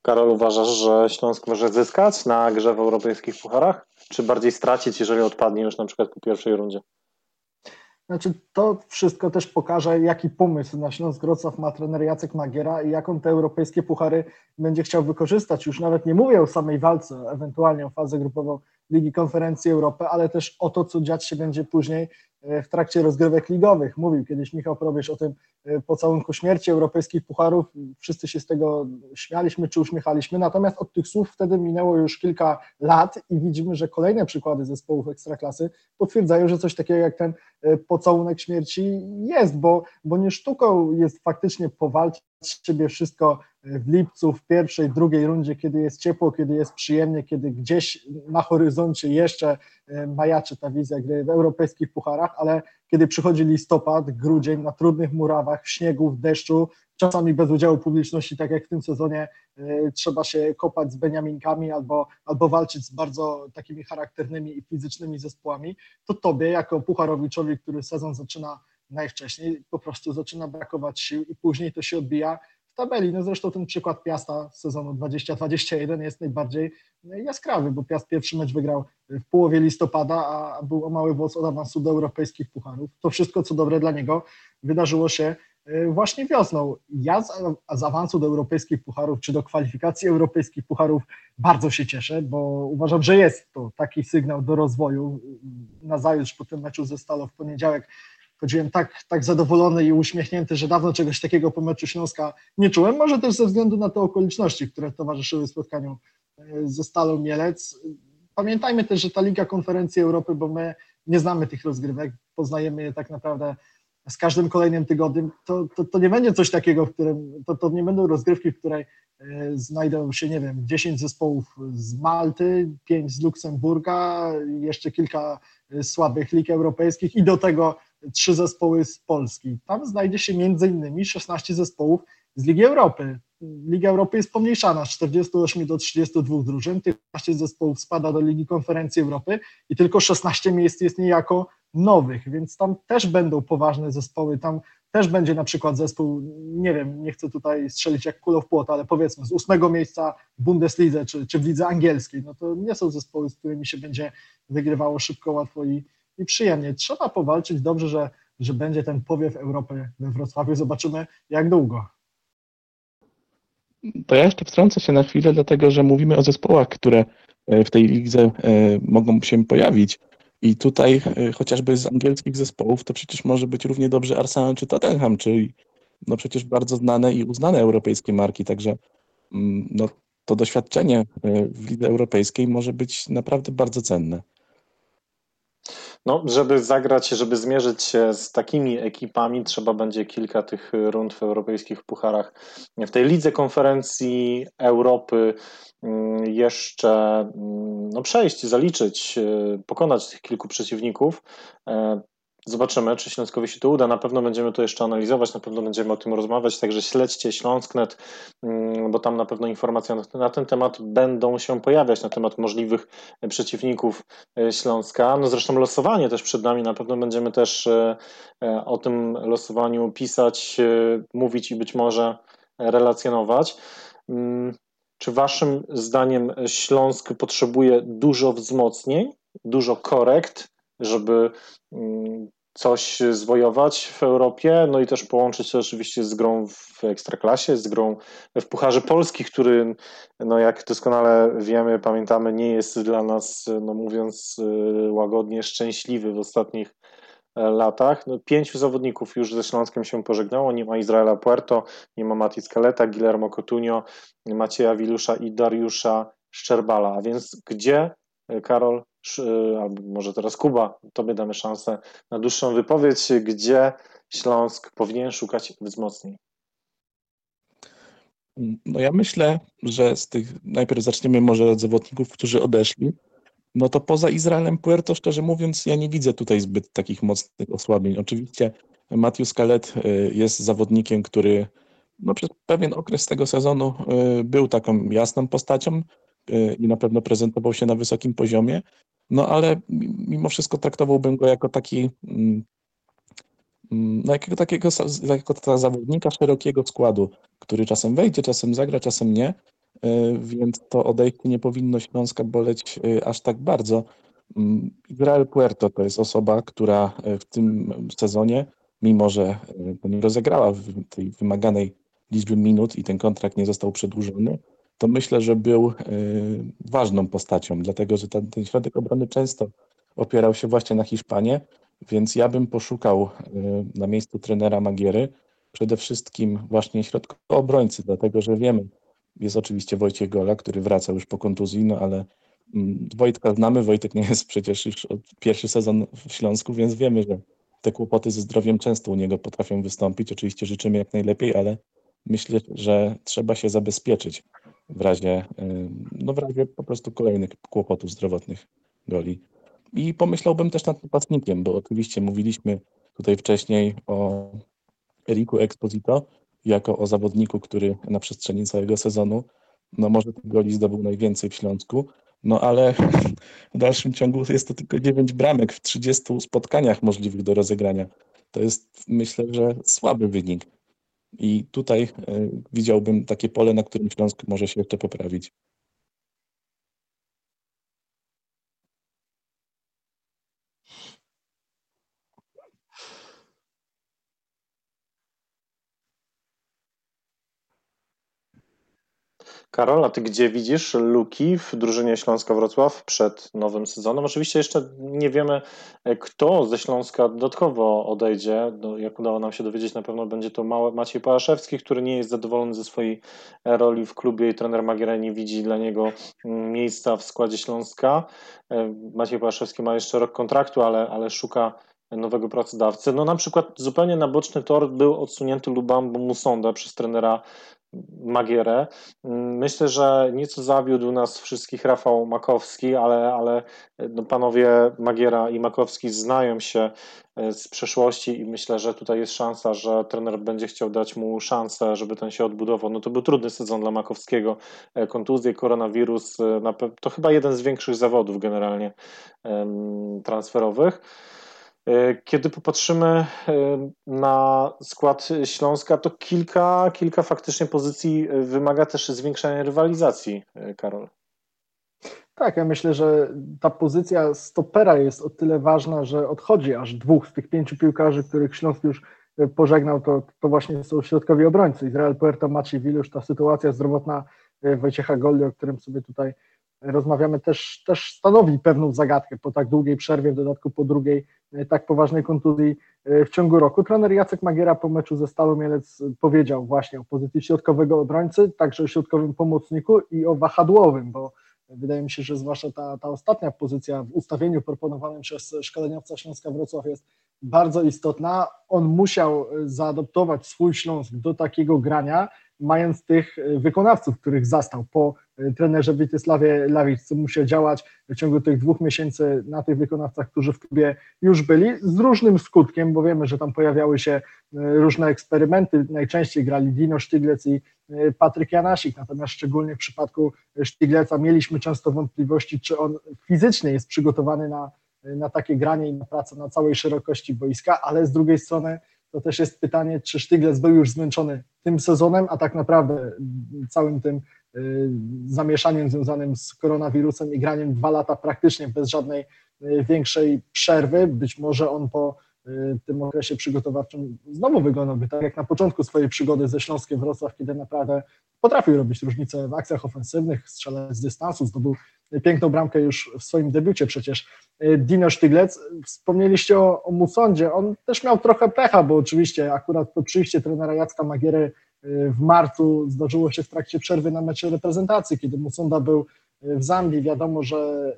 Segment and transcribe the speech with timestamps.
[0.01, 5.21] Karol, uważasz, że Śląsk może zyskać na grze w europejskich pucharach, czy bardziej stracić, jeżeli
[5.21, 6.81] odpadnie już na przykład po pierwszej rundzie?
[8.09, 12.89] Znaczy, to wszystko też pokaże, jaki pomysł na Śląsk Wrocław ma trener Jacek Magiera i
[12.89, 14.23] jaką te europejskie puchary
[14.57, 15.65] będzie chciał wykorzystać.
[15.65, 20.29] Już nawet nie mówię o samej walce, ewentualnie o fazę grupową Ligi Konferencji Europy, ale
[20.29, 22.09] też o to, co dziać się będzie później
[22.63, 23.97] w trakcie rozgrywek ligowych.
[23.97, 25.33] Mówił kiedyś Michał Probierz o tym
[25.65, 27.65] e, pocałunku śmierci europejskich pucharów.
[27.99, 32.59] Wszyscy się z tego śmialiśmy czy uśmiechaliśmy, natomiast od tych słów wtedy minęło już kilka
[32.79, 37.77] lat i widzimy, że kolejne przykłady zespołów ekstraklasy potwierdzają, że coś takiego jak ten e,
[37.77, 44.41] pocałunek śmierci jest, bo, bo nie sztuką jest faktycznie powalczyć siebie wszystko w lipcu, w
[44.41, 50.07] pierwszej, drugiej rundzie, kiedy jest ciepło, kiedy jest przyjemnie, kiedy gdzieś na horyzoncie jeszcze e,
[50.07, 55.63] majaczy ta wizja gry w europejskich pucharach, ale kiedy przychodzi listopad, grudzień, na trudnych murawach,
[55.63, 59.27] w śniegu, w deszczu, czasami bez udziału publiczności, tak jak w tym sezonie,
[59.57, 65.19] e, trzeba się kopać z Beniaminkami albo, albo walczyć z bardzo takimi charakternymi i fizycznymi
[65.19, 71.35] zespołami, to tobie jako Pucharowiczowi, który sezon zaczyna najwcześniej, po prostu zaczyna brakować sił i
[71.35, 72.39] później to się odbija
[72.75, 73.13] tabeli.
[73.13, 76.71] No zresztą ten przykład Piasta z sezonu 2021 jest najbardziej
[77.03, 81.45] jaskrawy, bo Piast pierwszy mecz wygrał w połowie listopada, a był o mały włos od
[81.45, 82.89] awansu do europejskich pucharów.
[82.99, 84.23] To wszystko, co dobre dla niego,
[84.63, 86.75] wydarzyło się e, właśnie wiosną.
[86.89, 87.31] Ja z,
[87.73, 91.03] z awansu do europejskich pucharów, czy do kwalifikacji europejskich pucharów
[91.37, 92.39] bardzo się cieszę, bo
[92.71, 95.19] uważam, że jest to taki sygnał do rozwoju.
[95.83, 97.87] Nazajutrz po tym meczu ze Stalą w poniedziałek
[98.37, 102.95] chodziłem tak, tak zadowolony i uśmiechnięty, że dawno czegoś takiego po meczu Śląska nie czułem,
[102.95, 105.97] może też ze względu na te okoliczności, które towarzyszyły spotkaniu
[106.37, 107.79] e, ze Stalą Mielec.
[108.35, 110.75] Pamiętajmy też, że ta Liga Konferencji Europy, bo my
[111.07, 113.55] nie znamy tych rozgrywek, poznajemy je tak naprawdę
[114.09, 117.69] z każdym kolejnym tygodniem, to, to, to nie będzie coś takiego, w którym, to, to
[117.69, 118.85] nie będą rozgrywki, w której
[119.19, 125.39] e, znajdą się, nie wiem, 10 zespołów z Malty, 5 z Luksemburga, jeszcze kilka
[125.71, 127.77] e, słabych lig europejskich i do tego
[128.13, 129.57] trzy zespoły z Polski.
[129.65, 132.01] Tam znajdzie się między innymi 16 zespołów
[132.35, 133.19] z Ligi Europy.
[133.41, 139.01] Liga Europy jest pomniejszana z 48 do 32 drużyn, 15 zespołów spada do Ligi Konferencji
[139.01, 139.39] Europy
[139.69, 144.59] i tylko 16 miejsc jest niejako nowych, więc tam też będą poważne zespoły, tam
[144.91, 148.69] też będzie na przykład zespół, nie wiem, nie chcę tutaj strzelić jak kulo w płot,
[148.69, 152.75] ale powiedzmy z ósmego miejsca w Bundeslidze czy, czy w lidze angielskiej, no to nie
[152.75, 154.11] są zespoły, z którymi się będzie
[154.49, 155.83] wygrywało szybko, łatwo i,
[156.17, 156.73] i przyjemnie.
[156.73, 160.55] Trzeba powalczyć, dobrze, że, że będzie ten powiew Europy we Wrocławiu.
[160.55, 161.85] Zobaczymy, jak długo.
[164.07, 167.05] To ja jeszcze wtrącę się na chwilę, dlatego że mówimy o zespołach, które
[167.47, 168.31] e, w tej lidze e,
[168.81, 169.99] mogą się pojawić.
[170.41, 174.67] I tutaj e, chociażby z angielskich zespołów to przecież może być równie dobrze Arsenal czy
[174.67, 175.53] Tottenham, czyli
[176.07, 178.45] no przecież bardzo znane i uznane europejskie marki.
[178.45, 178.77] Także
[179.33, 179.89] mm, no,
[180.25, 181.05] to doświadczenie
[181.51, 184.21] w lidze europejskiej może być naprawdę bardzo cenne.
[186.05, 191.23] No, żeby zagrać, żeby zmierzyć się z takimi ekipami, trzeba będzie kilka tych rund w
[191.23, 192.33] europejskich pucharach.
[192.77, 195.33] W tej lidze konferencji Europy
[195.83, 201.23] mm, jeszcze mm, no, przejść, zaliczyć, e, pokonać tych kilku przeciwników.
[202.49, 203.87] E, Zobaczymy, czy Śląskowi się to uda.
[203.87, 207.97] Na pewno będziemy to jeszcze analizować, na pewno będziemy o tym rozmawiać, także śledźcie Śląsknet,
[208.43, 212.87] mm, bo tam na pewno informacje na ten temat będą się pojawiać, na temat możliwych
[213.29, 214.03] przeciwników
[214.39, 215.17] e, Śląska.
[215.17, 217.97] No zresztą losowanie też przed nami, na pewno będziemy też e,
[218.43, 220.57] e, o tym losowaniu pisać,
[221.13, 222.17] mówić i być może
[222.59, 223.57] relacjonować.
[224.09, 224.55] Mm,
[224.97, 229.11] czy waszym zdaniem Śląsk potrzebuje dużo wzmocnień,
[229.45, 230.47] dużo korekt,
[230.79, 231.31] żeby
[231.71, 237.57] mm, coś zwojować w Europie, no i też połączyć to oczywiście z grą w Ekstraklasie,
[237.57, 237.97] z grą
[238.41, 239.75] w Pucharze Polski, który,
[240.19, 246.19] no jak doskonale wiemy, pamiętamy, nie jest dla nas, no mówiąc y, łagodnie, szczęśliwy w
[246.19, 246.75] ostatnich
[247.35, 248.07] e, latach.
[248.07, 251.63] No, pięciu zawodników już ze Śląskiem się pożegnało, nie ma Izraela Puerto,
[251.97, 253.83] nie ma Mati Skaleta, Guillermo Cotunio,
[254.25, 257.91] Macieja Wilusza i Dariusza Szczerbala, a więc gdzie,
[258.43, 258.83] Karol,
[259.61, 261.77] albo może teraz Kuba, tobie damy szansę
[262.11, 263.73] na dłuższą wypowiedź, gdzie
[264.09, 266.15] Śląsk powinien szukać wzmocnień.
[268.65, 272.91] No ja myślę, że z tych, najpierw zaczniemy może od zawodników, którzy odeszli.
[273.55, 277.97] No to poza Izraelem Puerto, szczerze mówiąc, ja nie widzę tutaj zbyt takich mocnych osłabień.
[277.97, 278.51] Oczywiście
[278.91, 281.47] Matthew Scalet y, jest zawodnikiem, który
[281.99, 283.73] no, przez pewien okres tego sezonu
[284.23, 285.81] był taką jasną postacią
[286.59, 288.61] i na pewno prezentował się na wysokim poziomie,
[289.09, 289.61] no ale
[290.07, 292.43] mimo wszystko traktowałbym go jako taki mm,
[293.71, 294.69] mm, no, jakiego takiego
[295.03, 297.09] jako zawodnika szerokiego składu,
[297.39, 299.33] który czasem wejdzie, czasem zagra, czasem nie,
[300.19, 303.83] więc to odejście nie powinno Śląska boleć aż tak bardzo.
[304.37, 308.45] Mm, Israel Puerto to jest osoba, która w tym sezonie
[308.81, 309.39] mimo że
[309.83, 311.75] nie rozegrała w tej wymaganej
[312.11, 314.37] liczby minut i ten kontrakt nie został przedłużony,
[314.77, 315.73] to myślę, że był e,
[316.65, 319.47] ważną postacią, dlatego że ten, ten środek obrony często
[319.95, 321.41] opierał się właśnie na Hiszpanie,
[321.89, 323.09] więc ja bym poszukał e,
[323.75, 325.09] na miejscu trenera Magiery
[325.51, 328.67] przede wszystkim właśnie środka obrońcy, dlatego że wiemy,
[329.19, 332.05] jest oczywiście Wojciech Gola, który wraca już po kontuzji, no ale
[332.55, 334.87] mm, Wojtka znamy, Wojtek nie jest przecież już
[335.19, 337.19] pierwszy sezon w Śląsku, więc wiemy, że
[337.61, 340.11] te kłopoty ze zdrowiem często u niego potrafią wystąpić.
[340.11, 341.57] Oczywiście życzymy jak najlepiej, ale
[342.05, 344.23] myślę, że trzeba się zabezpieczyć
[344.69, 345.25] w razie,
[345.91, 348.47] no w razie po prostu kolejnych kłopotów zdrowotnych
[348.87, 349.21] goli.
[349.73, 352.59] I pomyślałbym też nad napastnikiem, bo oczywiście mówiliśmy
[352.93, 354.27] tutaj wcześniej o
[355.09, 356.05] Eriku Exposito
[356.45, 359.23] jako o zawodniku, który na przestrzeni całego sezonu
[359.77, 361.87] no może tych goli zdobył najwięcej w Śląsku,
[362.23, 362.73] no ale
[363.55, 367.85] w dalszym ciągu jest to tylko 9 bramek w 30 spotkaniach możliwych do rozegrania.
[368.31, 370.45] To jest myślę, że słaby wynik.
[371.19, 375.31] I tutaj e, widziałbym takie pole, na którym Śląsk może się jeszcze poprawić.
[389.55, 394.05] Karol, a ty gdzie widzisz luki w drużynie Śląska Wrocław przed nowym sezonem?
[394.05, 395.41] Oczywiście jeszcze nie wiemy,
[395.83, 398.51] e, kto ze Śląska dodatkowo odejdzie.
[398.59, 402.09] No, jak udało nam się dowiedzieć, na pewno będzie to Maciej Pałaszewski, który nie jest
[402.09, 403.01] zadowolony ze swojej
[403.45, 405.91] roli w klubie i trener Magiera nie widzi dla niego
[406.25, 408.03] mm, miejsca w składzie Śląska.
[408.51, 411.53] E, Maciej Pałaszewski ma jeszcze rok kontraktu, ale, ale szuka
[411.91, 412.93] nowego pracodawcy.
[412.93, 417.21] No na przykład zupełnie na boczny tor był odsunięty Lubambo Musonda przez trenera
[418.03, 418.67] Magierę.
[419.39, 423.43] Myślę, że nieco zawiódł nas wszystkich Rafał Makowski, ale, ale
[423.89, 426.71] no panowie Magiera i Makowski znają się
[427.15, 431.19] e, z przeszłości i myślę, że tutaj jest szansa, że trener będzie chciał dać mu
[431.19, 432.69] szansę, żeby ten się odbudował.
[432.69, 434.37] No to był trudny sezon dla Makowskiego.
[434.75, 436.41] E, kontuzje, koronawirus, e,
[436.81, 438.71] to chyba jeden z większych zawodów generalnie
[440.03, 440.81] transferowych.
[441.67, 443.05] E, kiedy popatrzymy e,
[443.87, 450.23] na skład Śląska, to kilka, kilka faktycznie pozycji e, wymaga też zwiększenia rywalizacji,
[450.57, 450.87] Karol.
[452.15, 457.07] Tak, ja myślę, że ta pozycja stopera jest o tyle ważna, że odchodzi aż dwóch
[457.07, 458.81] z tych pięciu piłkarzy, których Śląsk już
[459.35, 461.67] pożegnał, to, to właśnie są środkowi obrońcy.
[461.67, 464.03] Izrael Puerto, Maciej Wilusz, ta sytuacja zdrowotna
[464.57, 466.13] Wojciecha Golli, o którym sobie tutaj
[466.61, 471.45] rozmawiamy, też, też stanowi pewną zagadkę po tak długiej przerwie, w dodatku po drugiej e,
[471.45, 473.63] tak poważnej kontuzji e, w ciągu roku.
[473.63, 478.63] Trener Jacek Magiera po meczu ze Stalą Mielec powiedział właśnie o pozycji środkowego obrońcy, także
[478.63, 481.11] o środkowym pomocniku i o wahadłowym, bo
[481.49, 486.31] wydaje mi się, że zwłaszcza ta, ta ostatnia pozycja w ustawieniu proponowanym przez szkoleniowca Śląska
[486.31, 486.85] Wrocław jest
[487.21, 488.27] bardzo istotna.
[488.49, 492.07] On musiał zaadoptować swój Śląsk do takiego grania,
[492.39, 494.95] mając tych wykonawców, których zastał po
[495.37, 496.47] trenerze Witysławie
[496.85, 501.21] co musiał działać w ciągu tych dwóch miesięcy na tych wykonawcach, którzy w klubie już
[501.21, 504.01] byli, z różnym skutkiem, bo wiemy, że tam pojawiały się e,
[504.55, 510.97] różne eksperymenty, najczęściej grali Dino Sztyglec i e, Patryk Janasik, natomiast szczególnie w przypadku Sztygleca
[510.97, 514.51] mieliśmy często wątpliwości, czy on fizycznie jest przygotowany na,
[514.83, 518.59] na takie granie i na pracę na całej szerokości boiska, ale z drugiej strony
[518.95, 522.91] to też jest pytanie, czy Sztyglec był już zmęczony tym sezonem, a tak naprawdę
[523.49, 524.01] całym tym
[524.37, 524.69] Y,
[525.05, 529.05] zamieszaniem związanym z koronawirusem i graniem dwa lata praktycznie bez żadnej
[529.41, 530.87] y, większej przerwy.
[530.87, 535.89] Być może on po y, tym okresie przygotowawczym znowu wyglądałby tak jak na początku swojej
[535.89, 537.83] przygody ze Śląskiem Wrocław, kiedy naprawdę
[538.21, 541.55] potrafił robić różnice w akcjach ofensywnych, strzelać z dystansu, zdobył
[542.03, 544.07] piękną bramkę już w swoim debiucie przecież.
[544.57, 549.83] Dino Sztyglec, wspomnieliście o, o Musondzie, on też miał trochę pecha, bo oczywiście akurat to
[549.83, 551.31] przyjście trenera Jacka Magiery
[551.65, 555.85] w marcu zdarzyło się w trakcie przerwy na mecze reprezentacji, kiedy Musonda był
[556.21, 556.81] w Zambii.
[556.81, 557.71] Wiadomo, że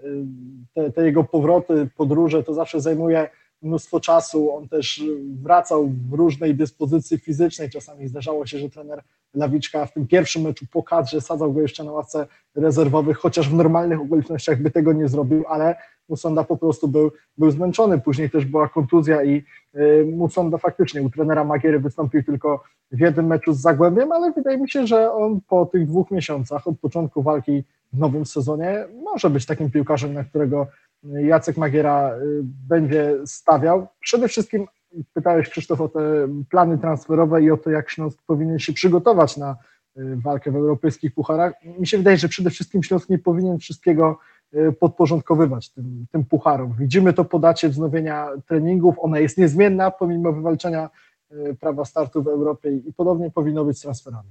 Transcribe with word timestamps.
te, 0.74 0.92
te, 0.92 1.06
jego 1.06 1.24
powroty, 1.24 1.90
podróże 1.98 2.44
to 2.44 2.54
zawsze 2.54 2.82
zajmuje 2.82 3.30
mnóstwo 3.62 4.00
czasu, 4.00 4.56
on 4.56 4.68
też 4.70 5.04
wracał 5.42 5.90
w 6.10 6.14
różnej 6.14 6.56
dyspozycji 6.56 7.18
fizycznej, 7.18 7.70
czasami 7.70 8.08
zdarzało 8.08 8.46
się, 8.46 8.60
że 8.60 8.70
trener 8.70 9.04
Lawiczka 9.34 9.86
w 9.86 9.94
tym 9.94 10.08
pierwszym 10.08 10.42
meczu 10.42 10.66
po 10.72 10.84
kadrze 10.84 11.22
sadzał 11.22 11.54
go 11.54 11.62
jeszcze 11.62 11.84
na 11.84 11.92
ławce 11.92 12.28
rezerwowych, 12.56 13.18
chociaż 13.18 13.50
w 13.50 13.54
normalnych 13.54 14.02
okolicznościach 14.02 14.62
by 14.62 14.72
tego 14.72 14.94
nie 14.94 15.08
zrobił, 15.08 15.44
ale 15.48 15.76
Musonda 16.10 16.44
po 16.44 16.58
prostu 16.58 16.88
był, 16.88 17.12
był 17.38 17.52
zmęczony, 17.52 18.00
później 18.00 18.30
też 18.30 18.46
była 18.46 18.70
kontuzja 18.70 19.24
i 19.24 19.44
y, 19.76 20.06
Musonda 20.16 20.58
faktycznie 20.58 21.02
u 21.02 21.10
trenera 21.10 21.44
Magiery 21.44 21.80
wystąpił 21.80 22.24
tylko 22.24 22.64
w 22.92 23.00
jednym 23.00 23.28
meczu 23.28 23.54
z 23.54 23.62
Zagłębiem, 23.62 24.12
ale 24.12 24.32
wydaje 24.32 24.58
mi 24.58 24.70
się, 24.70 24.88
że 24.88 25.12
on 25.12 25.42
po 25.48 25.66
tych 25.66 25.88
dwóch 25.88 26.12
miesiącach 26.12 26.68
od 26.68 26.80
początku 26.80 27.24
walki 27.24 27.64
w 27.94 28.00
nowym 28.00 28.26
sezonie 28.26 28.86
może 29.04 29.30
być 29.30 29.46
takim 29.46 29.72
piłkarzem, 29.72 30.14
na 30.14 30.24
którego 30.24 30.68
Jacek 31.14 31.58
Magiera 31.58 32.16
y, 32.16 32.42
będzie 32.44 33.16
stawiał. 33.26 33.88
Przede 34.00 34.28
wszystkim 34.28 34.68
pytałeś 35.14 35.50
Krzysztof 35.50 35.82
o 35.82 35.90
te 35.90 36.00
plany 36.50 36.78
transferowe 36.78 37.44
i 37.44 37.52
o 37.52 37.58
to, 37.58 37.70
jak 37.70 37.90
Śląsk 37.90 38.20
powinien 38.28 38.60
się 38.60 38.74
przygotować 38.74 39.38
na 39.38 39.56
y, 39.98 40.16
walkę 40.16 40.52
w 40.52 40.56
europejskich 40.56 41.14
pucharach. 41.14 41.54
Mi 41.80 41.88
się 41.88 41.98
wydaje, 41.98 42.18
że 42.18 42.30
przede 42.30 42.50
wszystkim 42.50 42.84
Śląsk 42.84 43.10
nie 43.10 43.20
powinien 43.20 43.60
wszystkiego 43.60 44.20
y, 44.54 44.72
podporządkowywać 44.72 45.70
tym, 45.70 46.06
tym 46.12 46.26
pucharom. 46.26 46.76
Widzimy 46.80 47.14
to 47.14 47.26
po 47.26 47.40
dacie 47.40 47.70
wznowienia 47.70 48.30
treningów, 48.48 48.96
ona 49.00 49.20
jest 49.20 49.38
niezmienna 49.38 49.92
pomimo 49.92 50.34
wywalczenia 50.34 50.90
prawa 51.60 51.86
startu 51.86 52.24
w 52.24 52.28
Europie 52.28 52.72
i 52.72 52.94
podobnie 52.94 53.32
powinno 53.32 53.66
być 53.66 53.78
z 53.78 53.82
transferami. 53.82 54.30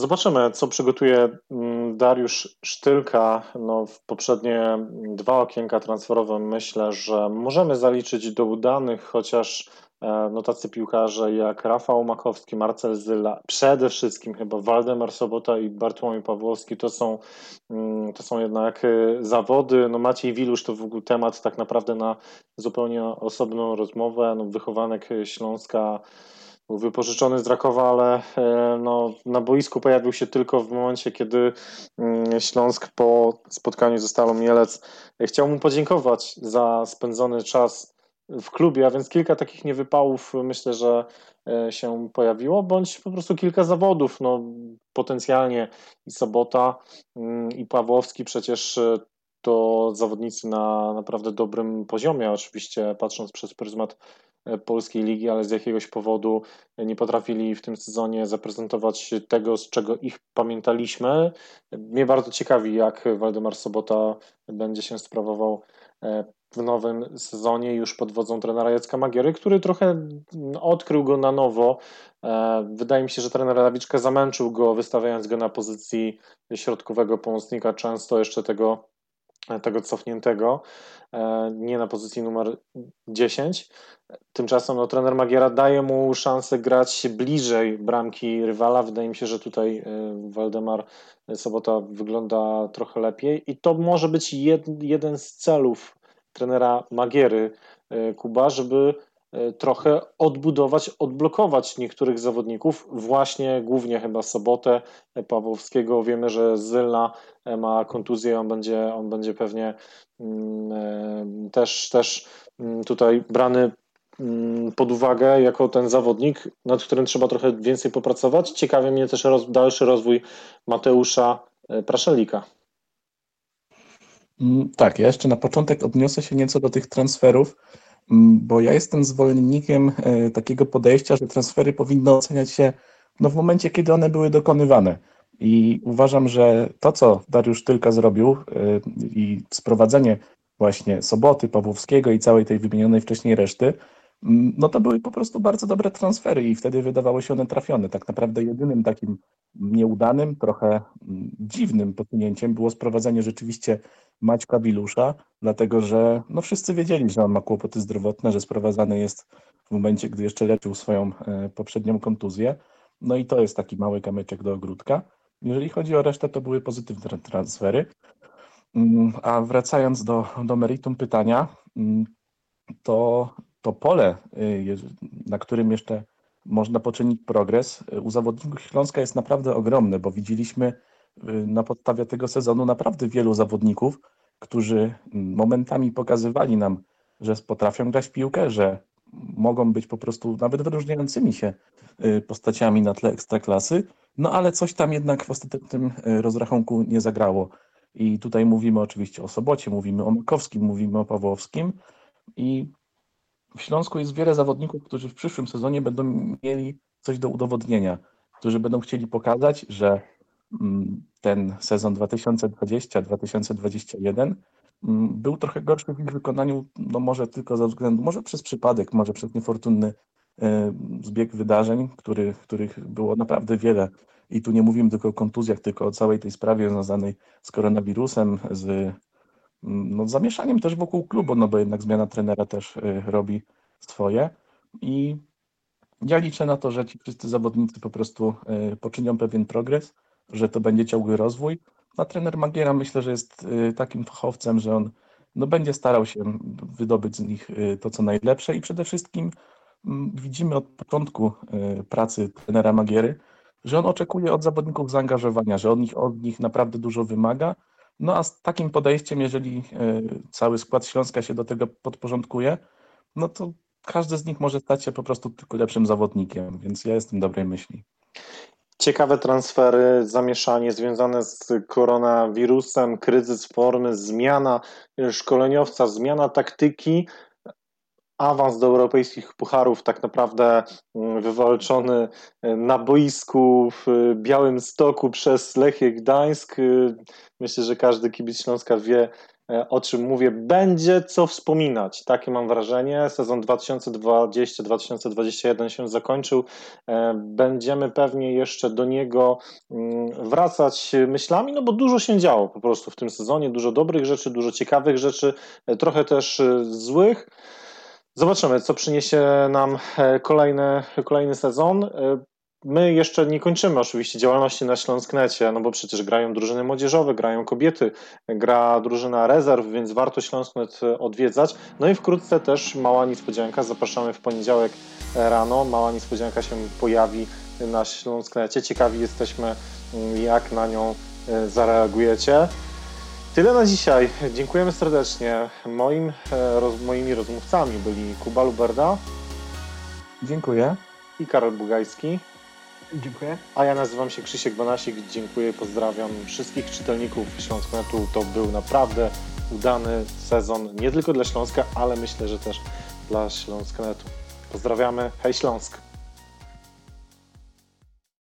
Zobaczymy, 0.00 0.50
co 0.50 0.68
przygotuje 0.68 1.28
mm, 1.50 1.96
Dariusz 1.96 2.56
Sztylka. 2.64 3.42
No, 3.54 3.86
w 3.86 4.04
poprzednie 4.06 4.78
dwa 4.92 5.40
okienka 5.40 5.80
transferowe 5.80 6.38
myślę, 6.38 6.92
że 6.92 7.28
możemy 7.28 7.76
zaliczyć 7.76 8.32
do 8.32 8.44
udanych, 8.44 9.02
chociaż 9.02 9.70
e, 10.00 10.30
no, 10.32 10.42
tacy 10.42 10.68
piłkarze 10.68 11.34
jak 11.34 11.64
Rafał 11.64 12.04
Makowski, 12.04 12.56
Marcel 12.56 12.94
Zyla, 12.96 13.40
przede 13.46 13.88
wszystkim 13.88 14.34
chyba 14.34 14.58
Waldemar 14.60 15.12
Sobota 15.12 15.58
i 15.58 15.68
Bartłomiej 15.68 16.22
Pawłowski 16.22 16.76
to 16.76 16.90
są, 16.90 17.18
mm, 17.70 18.12
to 18.12 18.22
są 18.22 18.38
jednak 18.40 18.84
e, 18.84 18.88
zawody. 19.24 19.88
No, 19.88 19.98
Maciej 19.98 20.32
Wilusz 20.32 20.64
to 20.64 20.74
w 20.74 20.82
ogóle 20.82 21.02
temat 21.02 21.42
tak 21.42 21.58
naprawdę 21.58 21.94
na 21.94 22.16
zupełnie 22.56 23.04
osobną 23.04 23.76
rozmowę. 23.76 24.34
No, 24.38 24.44
wychowanek 24.44 25.08
Śląska 25.24 26.00
był 26.70 26.78
wypożyczony 26.78 27.38
z 27.38 27.46
Rakowa, 27.46 27.90
ale 27.90 28.22
e, 28.36 28.78
no, 28.78 29.14
na 29.26 29.40
boisku 29.40 29.80
pojawił 29.80 30.12
się 30.12 30.26
tylko 30.26 30.60
w 30.60 30.72
momencie, 30.72 31.12
kiedy 31.12 31.52
mm, 31.98 32.40
Śląsk 32.40 32.88
po 32.94 33.38
spotkaniu 33.48 33.98
ze 33.98 34.08
Stalą 34.08 34.34
Mielec 34.34 34.80
chciał 35.20 35.48
mu 35.48 35.58
podziękować 35.58 36.36
za 36.36 36.86
spędzony 36.86 37.42
czas 37.42 37.94
w 38.28 38.50
klubie, 38.50 38.86
a 38.86 38.90
więc 38.90 39.08
kilka 39.08 39.36
takich 39.36 39.64
niewypałów 39.64 40.34
myślę, 40.44 40.74
że 40.74 41.04
e, 41.48 41.72
się 41.72 42.08
pojawiło, 42.12 42.62
bądź 42.62 42.98
po 42.98 43.10
prostu 43.10 43.34
kilka 43.34 43.64
zawodów, 43.64 44.20
no 44.20 44.42
potencjalnie 44.92 45.68
i 46.06 46.10
Sobota 46.10 46.78
mm, 47.16 47.52
i 47.52 47.66
Pawłowski 47.66 48.24
przecież 48.24 48.78
e, 48.78 48.98
to 49.42 49.90
zawodnicy 49.94 50.48
na 50.48 50.94
naprawdę 50.94 51.32
dobrym 51.32 51.86
poziomie, 51.86 52.30
oczywiście 52.30 52.94
patrząc 52.98 53.32
przez 53.32 53.54
pryzmat 53.54 53.96
E, 53.96 54.29
polskiej 54.64 55.02
ligi, 55.02 55.28
ale 55.28 55.44
z 55.44 55.50
jakiegoś 55.50 55.86
powodu 55.86 56.42
nie 56.78 56.96
potrafili 56.96 57.54
w 57.54 57.62
tym 57.62 57.76
sezonie 57.76 58.26
zaprezentować 58.26 59.14
tego, 59.28 59.56
z 59.56 59.70
czego 59.70 59.96
ich 59.96 60.18
pamiętaliśmy. 60.34 61.32
Mnie 61.72 62.06
bardzo 62.06 62.30
ciekawi, 62.30 62.74
jak 62.74 63.08
Waldemar 63.16 63.56
Sobota 63.56 64.16
będzie 64.48 64.82
się 64.82 64.98
sprawował 64.98 65.62
e, 66.04 66.24
w 66.54 66.56
nowym 66.56 67.18
sezonie 67.18 67.74
już 67.74 67.94
pod 67.94 68.12
wodzą 68.12 68.40
trenera 68.40 68.70
Jacka 68.70 68.96
Magiery, 68.96 69.32
który 69.32 69.60
trochę 69.60 70.08
odkrył 70.60 71.04
go 71.04 71.16
na 71.16 71.32
nowo. 71.32 71.78
E, 72.24 72.68
wydaje 72.72 73.02
mi 73.02 73.10
się, 73.10 73.22
że 73.22 73.30
trener 73.30 73.56
Lawiczka 73.56 73.98
zamęczył 73.98 74.50
go, 74.50 74.74
wystawiając 74.74 75.26
go 75.26 75.36
na 75.36 75.48
pozycji 75.48 76.18
środkowego 76.54 77.18
pomocnika, 77.18 77.74
często 77.74 78.18
jeszcze 78.18 78.42
tego 78.42 78.89
tego 79.62 79.80
cofniętego, 79.80 80.62
e, 81.12 81.50
nie 81.54 81.78
na 81.78 81.86
pozycji 81.86 82.22
numer 82.22 82.56
10. 83.08 83.68
Tymczasem 84.32 84.76
no, 84.76 84.86
trener 84.86 85.14
Magiera 85.14 85.50
daje 85.50 85.82
mu 85.82 86.14
szansę 86.14 86.58
grać 86.58 87.08
bliżej 87.10 87.78
bramki 87.78 88.46
rywala. 88.46 88.82
Wydaje 88.82 89.08
mi 89.08 89.16
się, 89.16 89.26
że 89.26 89.38
tutaj 89.38 89.78
e, 89.78 89.82
Waldemar 90.30 90.84
Sobota 91.34 91.80
wygląda 91.80 92.68
trochę 92.68 93.00
lepiej 93.00 93.42
i 93.46 93.56
to 93.56 93.74
może 93.74 94.08
być 94.08 94.34
jed, 94.34 94.82
jeden 94.82 95.18
z 95.18 95.32
celów 95.32 95.98
trenera 96.32 96.84
Magiery 96.90 97.50
e, 97.90 98.14
Kuba, 98.14 98.50
żeby 98.50 98.94
trochę 99.58 100.00
odbudować, 100.18 100.90
odblokować 100.98 101.78
niektórych 101.78 102.18
zawodników, 102.18 102.88
właśnie 102.92 103.62
głównie 103.62 104.00
chyba 104.00 104.22
Sobotę, 104.22 104.82
Pawłowskiego. 105.28 106.02
Wiemy, 106.02 106.30
że 106.30 106.58
Zylna 106.58 107.12
ma 107.58 107.84
kontuzję, 107.84 108.40
on 108.40 108.48
będzie, 108.48 108.94
on 108.94 109.10
będzie 109.10 109.34
pewnie 109.34 109.74
mm, 110.20 110.72
e, 110.72 111.50
też, 111.50 111.88
też 111.90 112.28
mm, 112.60 112.84
tutaj 112.84 113.24
brany 113.30 113.70
mm, 114.20 114.72
pod 114.72 114.92
uwagę 114.92 115.42
jako 115.42 115.68
ten 115.68 115.88
zawodnik, 115.88 116.48
nad 116.64 116.82
którym 116.82 117.06
trzeba 117.06 117.28
trochę 117.28 117.52
więcej 117.52 117.90
popracować. 117.90 118.50
Ciekawi 118.50 118.90
mnie 118.90 119.08
też 119.08 119.24
roz, 119.24 119.50
dalszy 119.50 119.84
rozwój 119.84 120.22
Mateusza 120.66 121.38
e, 121.68 121.82
Praszelika. 121.82 122.44
Tak, 124.76 124.98
ja 124.98 125.06
jeszcze 125.06 125.28
na 125.28 125.36
początek 125.36 125.82
odniosę 125.82 126.22
się 126.22 126.36
nieco 126.36 126.60
do 126.60 126.70
tych 126.70 126.86
transferów, 126.86 127.56
bo 128.40 128.60
ja 128.60 128.72
jestem 128.72 129.04
zwolennikiem 129.04 129.92
e, 129.96 130.30
takiego 130.30 130.66
podejścia, 130.66 131.16
że 131.16 131.26
transfery 131.26 131.72
powinny 131.72 132.10
oceniać 132.10 132.50
się 132.50 132.72
no, 133.20 133.30
w 133.30 133.34
momencie, 133.34 133.70
kiedy 133.70 133.92
one 133.94 134.10
były 134.10 134.30
dokonywane. 134.30 134.98
I 135.40 135.80
uważam, 135.84 136.28
że 136.28 136.68
to, 136.80 136.92
co 136.92 137.22
Dariusz 137.28 137.64
Tylka 137.64 137.92
zrobił 137.92 138.32
y, 138.32 138.80
i 139.02 139.42
sprowadzenie 139.50 140.18
właśnie 140.58 141.02
Soboty, 141.02 141.48
Pawłowskiego 141.48 142.10
i 142.10 142.18
całej 142.18 142.44
tej 142.44 142.58
wymienionej 142.58 143.00
wcześniej 143.00 143.34
reszty, 143.34 143.66
mm, 143.66 143.76
no 144.22 144.68
to 144.68 144.80
były 144.80 145.00
po 145.00 145.10
prostu 145.10 145.40
bardzo 145.40 145.66
dobre 145.66 145.90
transfery 145.90 146.42
i 146.42 146.54
wtedy 146.54 146.82
wydawały 146.82 147.22
się 147.22 147.34
one 147.34 147.46
trafione. 147.46 147.88
Tak 147.88 148.08
naprawdę 148.08 148.44
jedynym 148.44 148.82
takim 148.82 149.18
nieudanym, 149.54 150.36
trochę 150.36 150.66
mm, 150.66 151.30
dziwnym 151.40 151.94
posunięciem 151.94 152.54
było 152.54 152.70
sprowadzenie 152.70 153.22
rzeczywiście 153.22 153.78
Maćka 154.20 154.60
Wilusza, 154.60 155.14
dlatego 155.42 155.80
że 155.80 156.22
no 156.28 156.42
wszyscy 156.42 156.74
wiedzieli, 156.74 157.10
że 157.10 157.24
on 157.24 157.32
ma 157.32 157.40
kłopoty 157.40 157.80
zdrowotne, 157.80 158.32
że 158.32 158.40
sprowadzany 158.40 158.98
jest 158.98 159.26
w 159.64 159.70
momencie, 159.70 160.10
gdy 160.10 160.22
jeszcze 160.22 160.46
leczył 160.46 160.74
swoją 160.74 161.12
e, 161.26 161.48
poprzednią 161.48 162.00
kontuzję. 162.00 162.54
No 163.00 163.16
i 163.16 163.24
to 163.24 163.40
jest 163.40 163.56
taki 163.56 163.76
mały 163.76 164.00
kamyczek 164.00 164.42
do 164.42 164.52
ogródka. 164.52 165.02
Jeżeli 165.42 165.68
chodzi 165.68 165.96
o 165.96 166.02
resztę, 166.02 166.28
to 166.28 166.40
były 166.40 166.60
pozytywne 166.60 167.18
transfery. 167.18 167.86
Mm, 168.74 169.12
a 169.22 169.40
wracając 169.40 170.04
do, 170.04 170.26
do 170.44 170.56
meritum 170.56 170.96
pytania, 170.96 171.48
mm, 171.76 172.04
to, 172.82 173.30
to 173.62 173.72
pole, 173.72 174.16
y, 174.36 174.76
na 175.26 175.38
którym 175.38 175.70
jeszcze 175.72 176.02
można 176.46 176.80
poczynić 176.80 177.20
progres, 177.26 177.84
y, 177.92 178.00
u 178.00 178.10
zawodników 178.10 178.60
Śląska 178.60 179.00
jest 179.00 179.14
naprawdę 179.14 179.54
ogromne, 179.54 179.98
bo 179.98 180.10
widzieliśmy 180.10 180.72
y, 181.28 181.46
na 181.46 181.62
podstawie 181.62 182.06
tego 182.06 182.28
sezonu 182.28 182.66
naprawdę 182.66 183.08
wielu 183.08 183.34
zawodników, 183.34 184.00
którzy 184.38 184.94
mm, 185.14 185.34
momentami 185.34 185.92
pokazywali 185.92 186.56
nam, 186.56 186.82
że 187.20 187.36
potrafią 187.36 187.90
grać 187.90 188.08
piłkę, 188.08 188.50
że 188.50 188.78
mogą 189.36 189.72
być 189.72 189.86
po 189.86 189.98
prostu 189.98 190.36
nawet 190.40 190.62
wyróżniającymi 190.62 191.32
się 191.32 191.54
postaciami 192.26 192.82
na 192.82 192.94
tle 192.94 193.10
ekstraklasy, 193.12 193.86
no 194.18 194.32
ale 194.32 194.52
coś 194.52 194.74
tam 194.74 194.92
jednak 194.92 195.24
w 195.24 195.30
ostatecznym 195.30 195.92
rozrachunku 196.04 196.82
nie 196.82 197.00
zagrało. 197.00 197.48
I 197.94 198.18
tutaj 198.18 198.46
mówimy 198.46 198.80
oczywiście 198.80 199.22
o 199.22 199.28
Sobocie, 199.28 199.70
mówimy 199.70 200.04
o 200.04 200.10
Makowskim, 200.10 200.62
mówimy 200.62 200.98
o 200.98 201.04
Pawłowskim 201.04 201.72
i 202.36 202.72
w 203.56 203.62
Śląsku 203.62 203.98
jest 203.98 204.14
wiele 204.14 204.34
zawodników, 204.34 204.84
którzy 204.84 205.08
w 205.08 205.14
przyszłym 205.14 205.48
sezonie 205.48 205.82
będą 205.82 206.36
mieli 206.42 206.78
coś 207.00 207.18
do 207.18 207.28
udowodnienia, 207.28 207.98
którzy 208.38 208.60
będą 208.60 208.80
chcieli 208.80 209.06
pokazać, 209.06 209.66
że 209.68 210.00
mm, 210.60 211.02
ten 211.20 211.56
sezon 211.60 211.94
2020-2021 211.94 214.34
mm, 214.84 215.22
był 215.22 215.36
trochę 215.36 215.60
gorszy 215.60 215.94
w 215.94 216.00
ich 216.00 216.12
wykonaniu, 216.12 216.64
no 216.78 217.00
może 217.00 217.26
tylko 217.26 217.56
ze 217.56 217.68
względu, 217.68 218.02
może 218.02 218.22
przez 218.22 218.42
przypadek, 218.42 218.92
może 218.92 219.12
przez 219.12 219.34
niefortunny 219.34 219.94
e, 220.42 220.72
zbieg 221.02 221.36
wydarzeń, 221.36 221.88
który, 221.96 222.34
których 222.42 222.88
było 222.88 223.16
naprawdę 223.16 223.56
wiele. 223.56 223.88
I 224.30 224.42
tu 224.42 224.50
nie 224.50 224.62
mówimy 224.62 224.90
tylko 224.90 225.08
o 225.08 225.12
kontuzjach, 225.12 225.60
tylko 225.60 225.86
o 225.86 225.90
całej 225.90 226.18
tej 226.18 226.30
sprawie 226.30 226.70
związanej 226.70 227.14
z 227.42 227.50
koronawirusem, 227.50 228.38
z 228.50 228.94
no, 229.62 230.08
zamieszaniem 230.08 230.60
też 230.60 230.76
wokół 230.76 231.06
klubu, 231.06 231.34
no 231.34 231.48
bo 231.48 231.58
jednak 231.58 231.82
zmiana 231.82 232.06
trenera 232.06 232.46
też 232.46 232.76
y, 232.76 233.02
robi 233.06 233.42
swoje. 233.80 234.30
I 234.80 235.16
ja 236.02 236.18
liczę 236.18 236.46
na 236.46 236.56
to, 236.56 236.70
że 236.70 236.86
ci 236.86 236.98
wszyscy 236.98 237.28
zawodnicy 237.28 237.80
po 237.80 237.90
prostu 237.90 238.34
y, 238.72 238.76
poczynią 238.76 239.18
pewien 239.18 239.46
progres, 239.46 239.94
że 240.32 240.48
to 240.48 240.60
będzie 240.60 240.86
ciągły 240.86 241.16
rozwój. 241.16 241.58
A 241.96 242.04
trener 242.04 242.36
Magiera 242.36 242.72
myślę, 242.72 243.02
że 243.02 243.10
jest 243.10 243.42
y, 243.42 243.72
takim 243.72 244.04
fachowcem, 244.04 244.60
że 244.60 244.76
on 244.76 244.90
no 245.34 245.46
będzie 245.46 245.72
starał 245.72 246.06
się 246.06 246.38
wydobyć 246.78 247.16
z 247.16 247.20
nich 247.20 247.50
to, 247.80 247.90
co 247.90 248.02
najlepsze 248.02 248.56
i 248.56 248.60
przede 248.60 248.84
wszystkim 248.84 249.30
mm, 249.86 250.10
widzimy 250.14 250.56
od 250.56 250.64
początku 250.64 251.32
pracy 251.88 252.28
trenera 252.28 252.72
Magiery, 252.72 253.18
że 253.64 253.78
on 253.78 253.86
oczekuje 253.86 254.32
od 254.32 254.42
zawodników 254.42 254.90
zaangażowania, 254.90 255.58
że 255.58 255.70
od 255.70 255.78
nich, 255.78 255.98
od 255.98 256.22
nich 256.22 256.40
naprawdę 256.40 256.78
dużo 256.78 257.04
wymaga. 257.04 257.54
No 258.00 258.16
a 258.16 258.22
z 258.22 258.42
takim 258.42 258.70
podejściem, 258.70 259.20
jeżeli 259.20 259.58
y, 259.58 260.22
cały 260.30 260.58
skład 260.58 260.86
Śląska 260.86 261.22
się 261.22 261.34
do 261.34 261.44
tego 261.44 261.66
podporządkuje, 261.66 262.58
no 263.16 263.28
to 263.28 263.52
każdy 263.86 264.16
z 264.16 264.26
nich 264.26 264.40
może 264.40 264.60
stać 264.60 264.84
się 264.84 264.92
po 264.92 265.02
prostu 265.02 265.30
tylko 265.30 265.56
lepszym 265.56 265.86
zawodnikiem, 265.86 266.58
więc 266.58 266.84
ja 266.84 266.94
jestem 266.94 267.20
dobrej 267.20 267.44
myśli. 267.44 267.84
Ciekawe 268.78 269.18
transfery, 269.18 270.06
zamieszanie 270.06 270.72
związane 270.72 271.22
z 271.22 271.52
koronawirusem, 271.68 272.98
kryzys 272.98 273.46
formy, 273.46 273.96
zmiana 273.96 274.60
szkoleniowca, 275.10 275.86
zmiana 275.86 276.28
taktyki, 276.28 277.08
awans 278.20 278.58
do 278.58 278.66
europejskich 278.66 279.34
pucharów 279.34 279.82
tak 279.82 280.02
naprawdę 280.02 280.62
mm, 280.94 281.22
wywalczony 281.22 282.08
na 282.42 282.78
boisku 282.78 283.70
w 283.70 284.12
Białym 284.14 284.60
Stoku 284.60 285.10
przez 285.10 285.56
Lechię 285.56 285.92
Gdańsk. 285.92 286.56
Myślę, 287.40 287.64
że 287.64 287.76
każdy 287.76 288.10
kibic 288.10 288.42
Śląska 288.42 288.76
wie, 288.76 289.08
E, 289.50 289.68
o 289.68 289.80
czym 289.80 290.02
mówię, 290.02 290.30
będzie 290.30 291.02
co 291.02 291.26
wspominać. 291.26 292.04
Takie 292.04 292.30
mam 292.30 292.48
wrażenie. 292.48 293.10
Sezon 293.10 293.40
2020-2021 293.40 295.68
się 295.68 295.88
zakończył. 295.88 296.44
E, 296.88 297.14
będziemy 297.14 297.90
pewnie 297.90 298.32
jeszcze 298.32 298.70
do 298.70 298.84
niego 298.84 299.38
mm, 299.70 300.28
wracać 300.28 300.92
myślami, 301.08 301.52
no 301.52 301.62
bo 301.62 301.72
dużo 301.72 301.98
się 301.98 302.18
działo 302.18 302.48
po 302.48 302.60
prostu 302.60 302.90
w 302.90 302.96
tym 302.96 303.10
sezonie. 303.10 303.50
Dużo 303.50 303.72
dobrych 303.72 304.06
rzeczy, 304.06 304.30
dużo 304.30 304.52
ciekawych 304.52 304.98
rzeczy, 304.98 305.34
e, 305.66 305.76
trochę 305.76 306.04
też 306.04 306.42
złych. 306.62 307.28
Zobaczymy, 308.14 308.60
co 308.60 308.74
przyniesie 308.74 309.22
nam 309.50 309.78
kolejny, 310.22 310.82
kolejny 311.04 311.34
sezon. 311.34 311.90
My 312.64 312.92
jeszcze 312.92 313.26
nie 313.26 313.40
kończymy 313.40 313.80
oczywiście 313.80 314.18
działalności 314.18 314.64
na 314.64 314.76
Śląsknecie, 314.76 315.52
no 315.52 315.60
bo 315.60 315.70
przecież 315.70 316.02
grają 316.02 316.32
drużyny 316.32 316.64
młodzieżowe, 316.64 317.14
grają 317.14 317.44
kobiety, 317.44 317.90
gra 318.28 318.80
drużyna 318.80 319.26
rezerw, 319.26 319.66
więc 319.66 319.92
warto 319.92 320.20
Śląsknet 320.20 320.80
odwiedzać. 320.98 321.54
No 321.80 321.88
i 321.88 321.94
wkrótce 321.94 322.40
też 322.40 322.74
mała 322.74 323.06
niespodzianka, 323.06 323.62
zapraszamy 323.62 324.12
w 324.12 324.20
poniedziałek 324.20 324.72
rano, 325.14 325.64
mała 325.64 325.92
niespodzianka 325.92 326.42
się 326.42 326.56
pojawi 326.80 327.26
na 327.60 327.84
Śląsknecie. 327.84 328.62
Ciekawi 328.62 329.00
jesteśmy, 329.00 329.54
jak 330.22 330.52
na 330.52 330.66
nią 330.66 330.94
e, 331.28 331.48
zareagujecie. 331.48 332.48
Tyle 333.34 333.52
na 333.52 333.66
dzisiaj. 333.66 334.08
Dziękujemy 334.34 334.72
serdecznie. 334.72 335.48
Moim, 335.66 336.12
e, 336.32 336.60
roz, 336.60 336.80
moimi 336.80 337.14
rozmówcami 337.14 337.78
byli 337.78 338.14
Kuba 338.14 338.42
Luberda. 338.42 338.96
Dziękuję. 340.22 340.76
I 341.20 341.26
Karol 341.26 341.52
Bugajski. 341.52 342.18
Dziękuję. 342.94 343.38
A 343.54 343.64
ja 343.64 343.74
nazywam 343.74 344.10
się 344.10 344.22
Krzysiek 344.22 344.54
Banasik. 344.54 344.96
Dziękuję, 345.10 345.52
pozdrawiam 345.52 346.10
wszystkich 346.26 346.70
czytelników 346.70 347.26
Śląsknetu. 347.38 348.06
To 348.14 348.22
był 348.22 348.52
naprawdę 348.52 349.10
udany 349.52 350.04
sezon 350.28 350.76
nie 350.76 350.92
tylko 350.92 351.12
dla 351.12 351.24
Śląska, 351.24 351.64
ale 351.74 351.96
myślę, 351.96 352.28
że 352.28 352.38
też 352.38 352.60
dla 353.08 353.30
Śląsknetu. 353.30 354.04
Pozdrawiamy. 354.52 355.10
Hej 355.22 355.34
Śląsk! 355.34 355.89